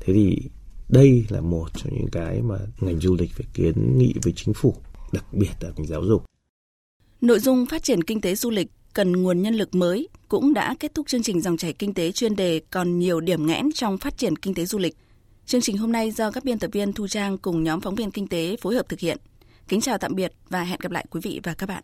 Thế 0.00 0.14
thì 0.14 0.50
đây 0.88 1.24
là 1.28 1.40
một 1.40 1.68
trong 1.74 1.94
những 1.94 2.08
cái 2.12 2.42
mà 2.42 2.58
ngành 2.80 3.00
du 3.00 3.16
lịch 3.16 3.32
phải 3.32 3.46
kiến 3.54 3.98
nghị 3.98 4.14
với 4.22 4.32
chính 4.36 4.54
phủ 4.54 4.74
đặc 5.12 5.24
biệt 5.32 5.52
là 5.60 5.70
ngành 5.76 5.86
giáo 5.86 6.02
dục. 6.04 6.24
Nội 7.20 7.40
dung 7.40 7.66
phát 7.66 7.82
triển 7.82 8.02
kinh 8.02 8.20
tế 8.20 8.34
du 8.34 8.50
lịch 8.50 8.68
cần 8.92 9.12
nguồn 9.12 9.42
nhân 9.42 9.54
lực 9.54 9.74
mới 9.74 10.08
cũng 10.28 10.54
đã 10.54 10.74
kết 10.80 10.94
thúc 10.94 11.06
chương 11.06 11.22
trình 11.22 11.40
dòng 11.40 11.56
chảy 11.56 11.72
kinh 11.72 11.94
tế 11.94 12.12
chuyên 12.12 12.36
đề 12.36 12.60
còn 12.70 12.98
nhiều 12.98 13.20
điểm 13.20 13.46
nghẽn 13.46 13.72
trong 13.74 13.98
phát 13.98 14.18
triển 14.18 14.36
kinh 14.36 14.54
tế 14.54 14.64
du 14.64 14.78
lịch. 14.78 14.96
Chương 15.46 15.60
trình 15.60 15.78
hôm 15.78 15.92
nay 15.92 16.10
do 16.10 16.30
các 16.30 16.44
biên 16.44 16.58
tập 16.58 16.70
viên 16.72 16.92
Thu 16.92 17.08
Trang 17.08 17.38
cùng 17.38 17.64
nhóm 17.64 17.80
phóng 17.80 17.94
viên 17.94 18.10
kinh 18.10 18.28
tế 18.28 18.56
phối 18.60 18.74
hợp 18.74 18.88
thực 18.88 19.00
hiện. 19.00 19.18
Kính 19.68 19.80
chào 19.80 19.98
tạm 19.98 20.14
biệt 20.14 20.32
và 20.48 20.62
hẹn 20.62 20.80
gặp 20.82 20.92
lại 20.92 21.06
quý 21.10 21.20
vị 21.24 21.40
và 21.42 21.54
các 21.54 21.68
bạn. 21.68 21.82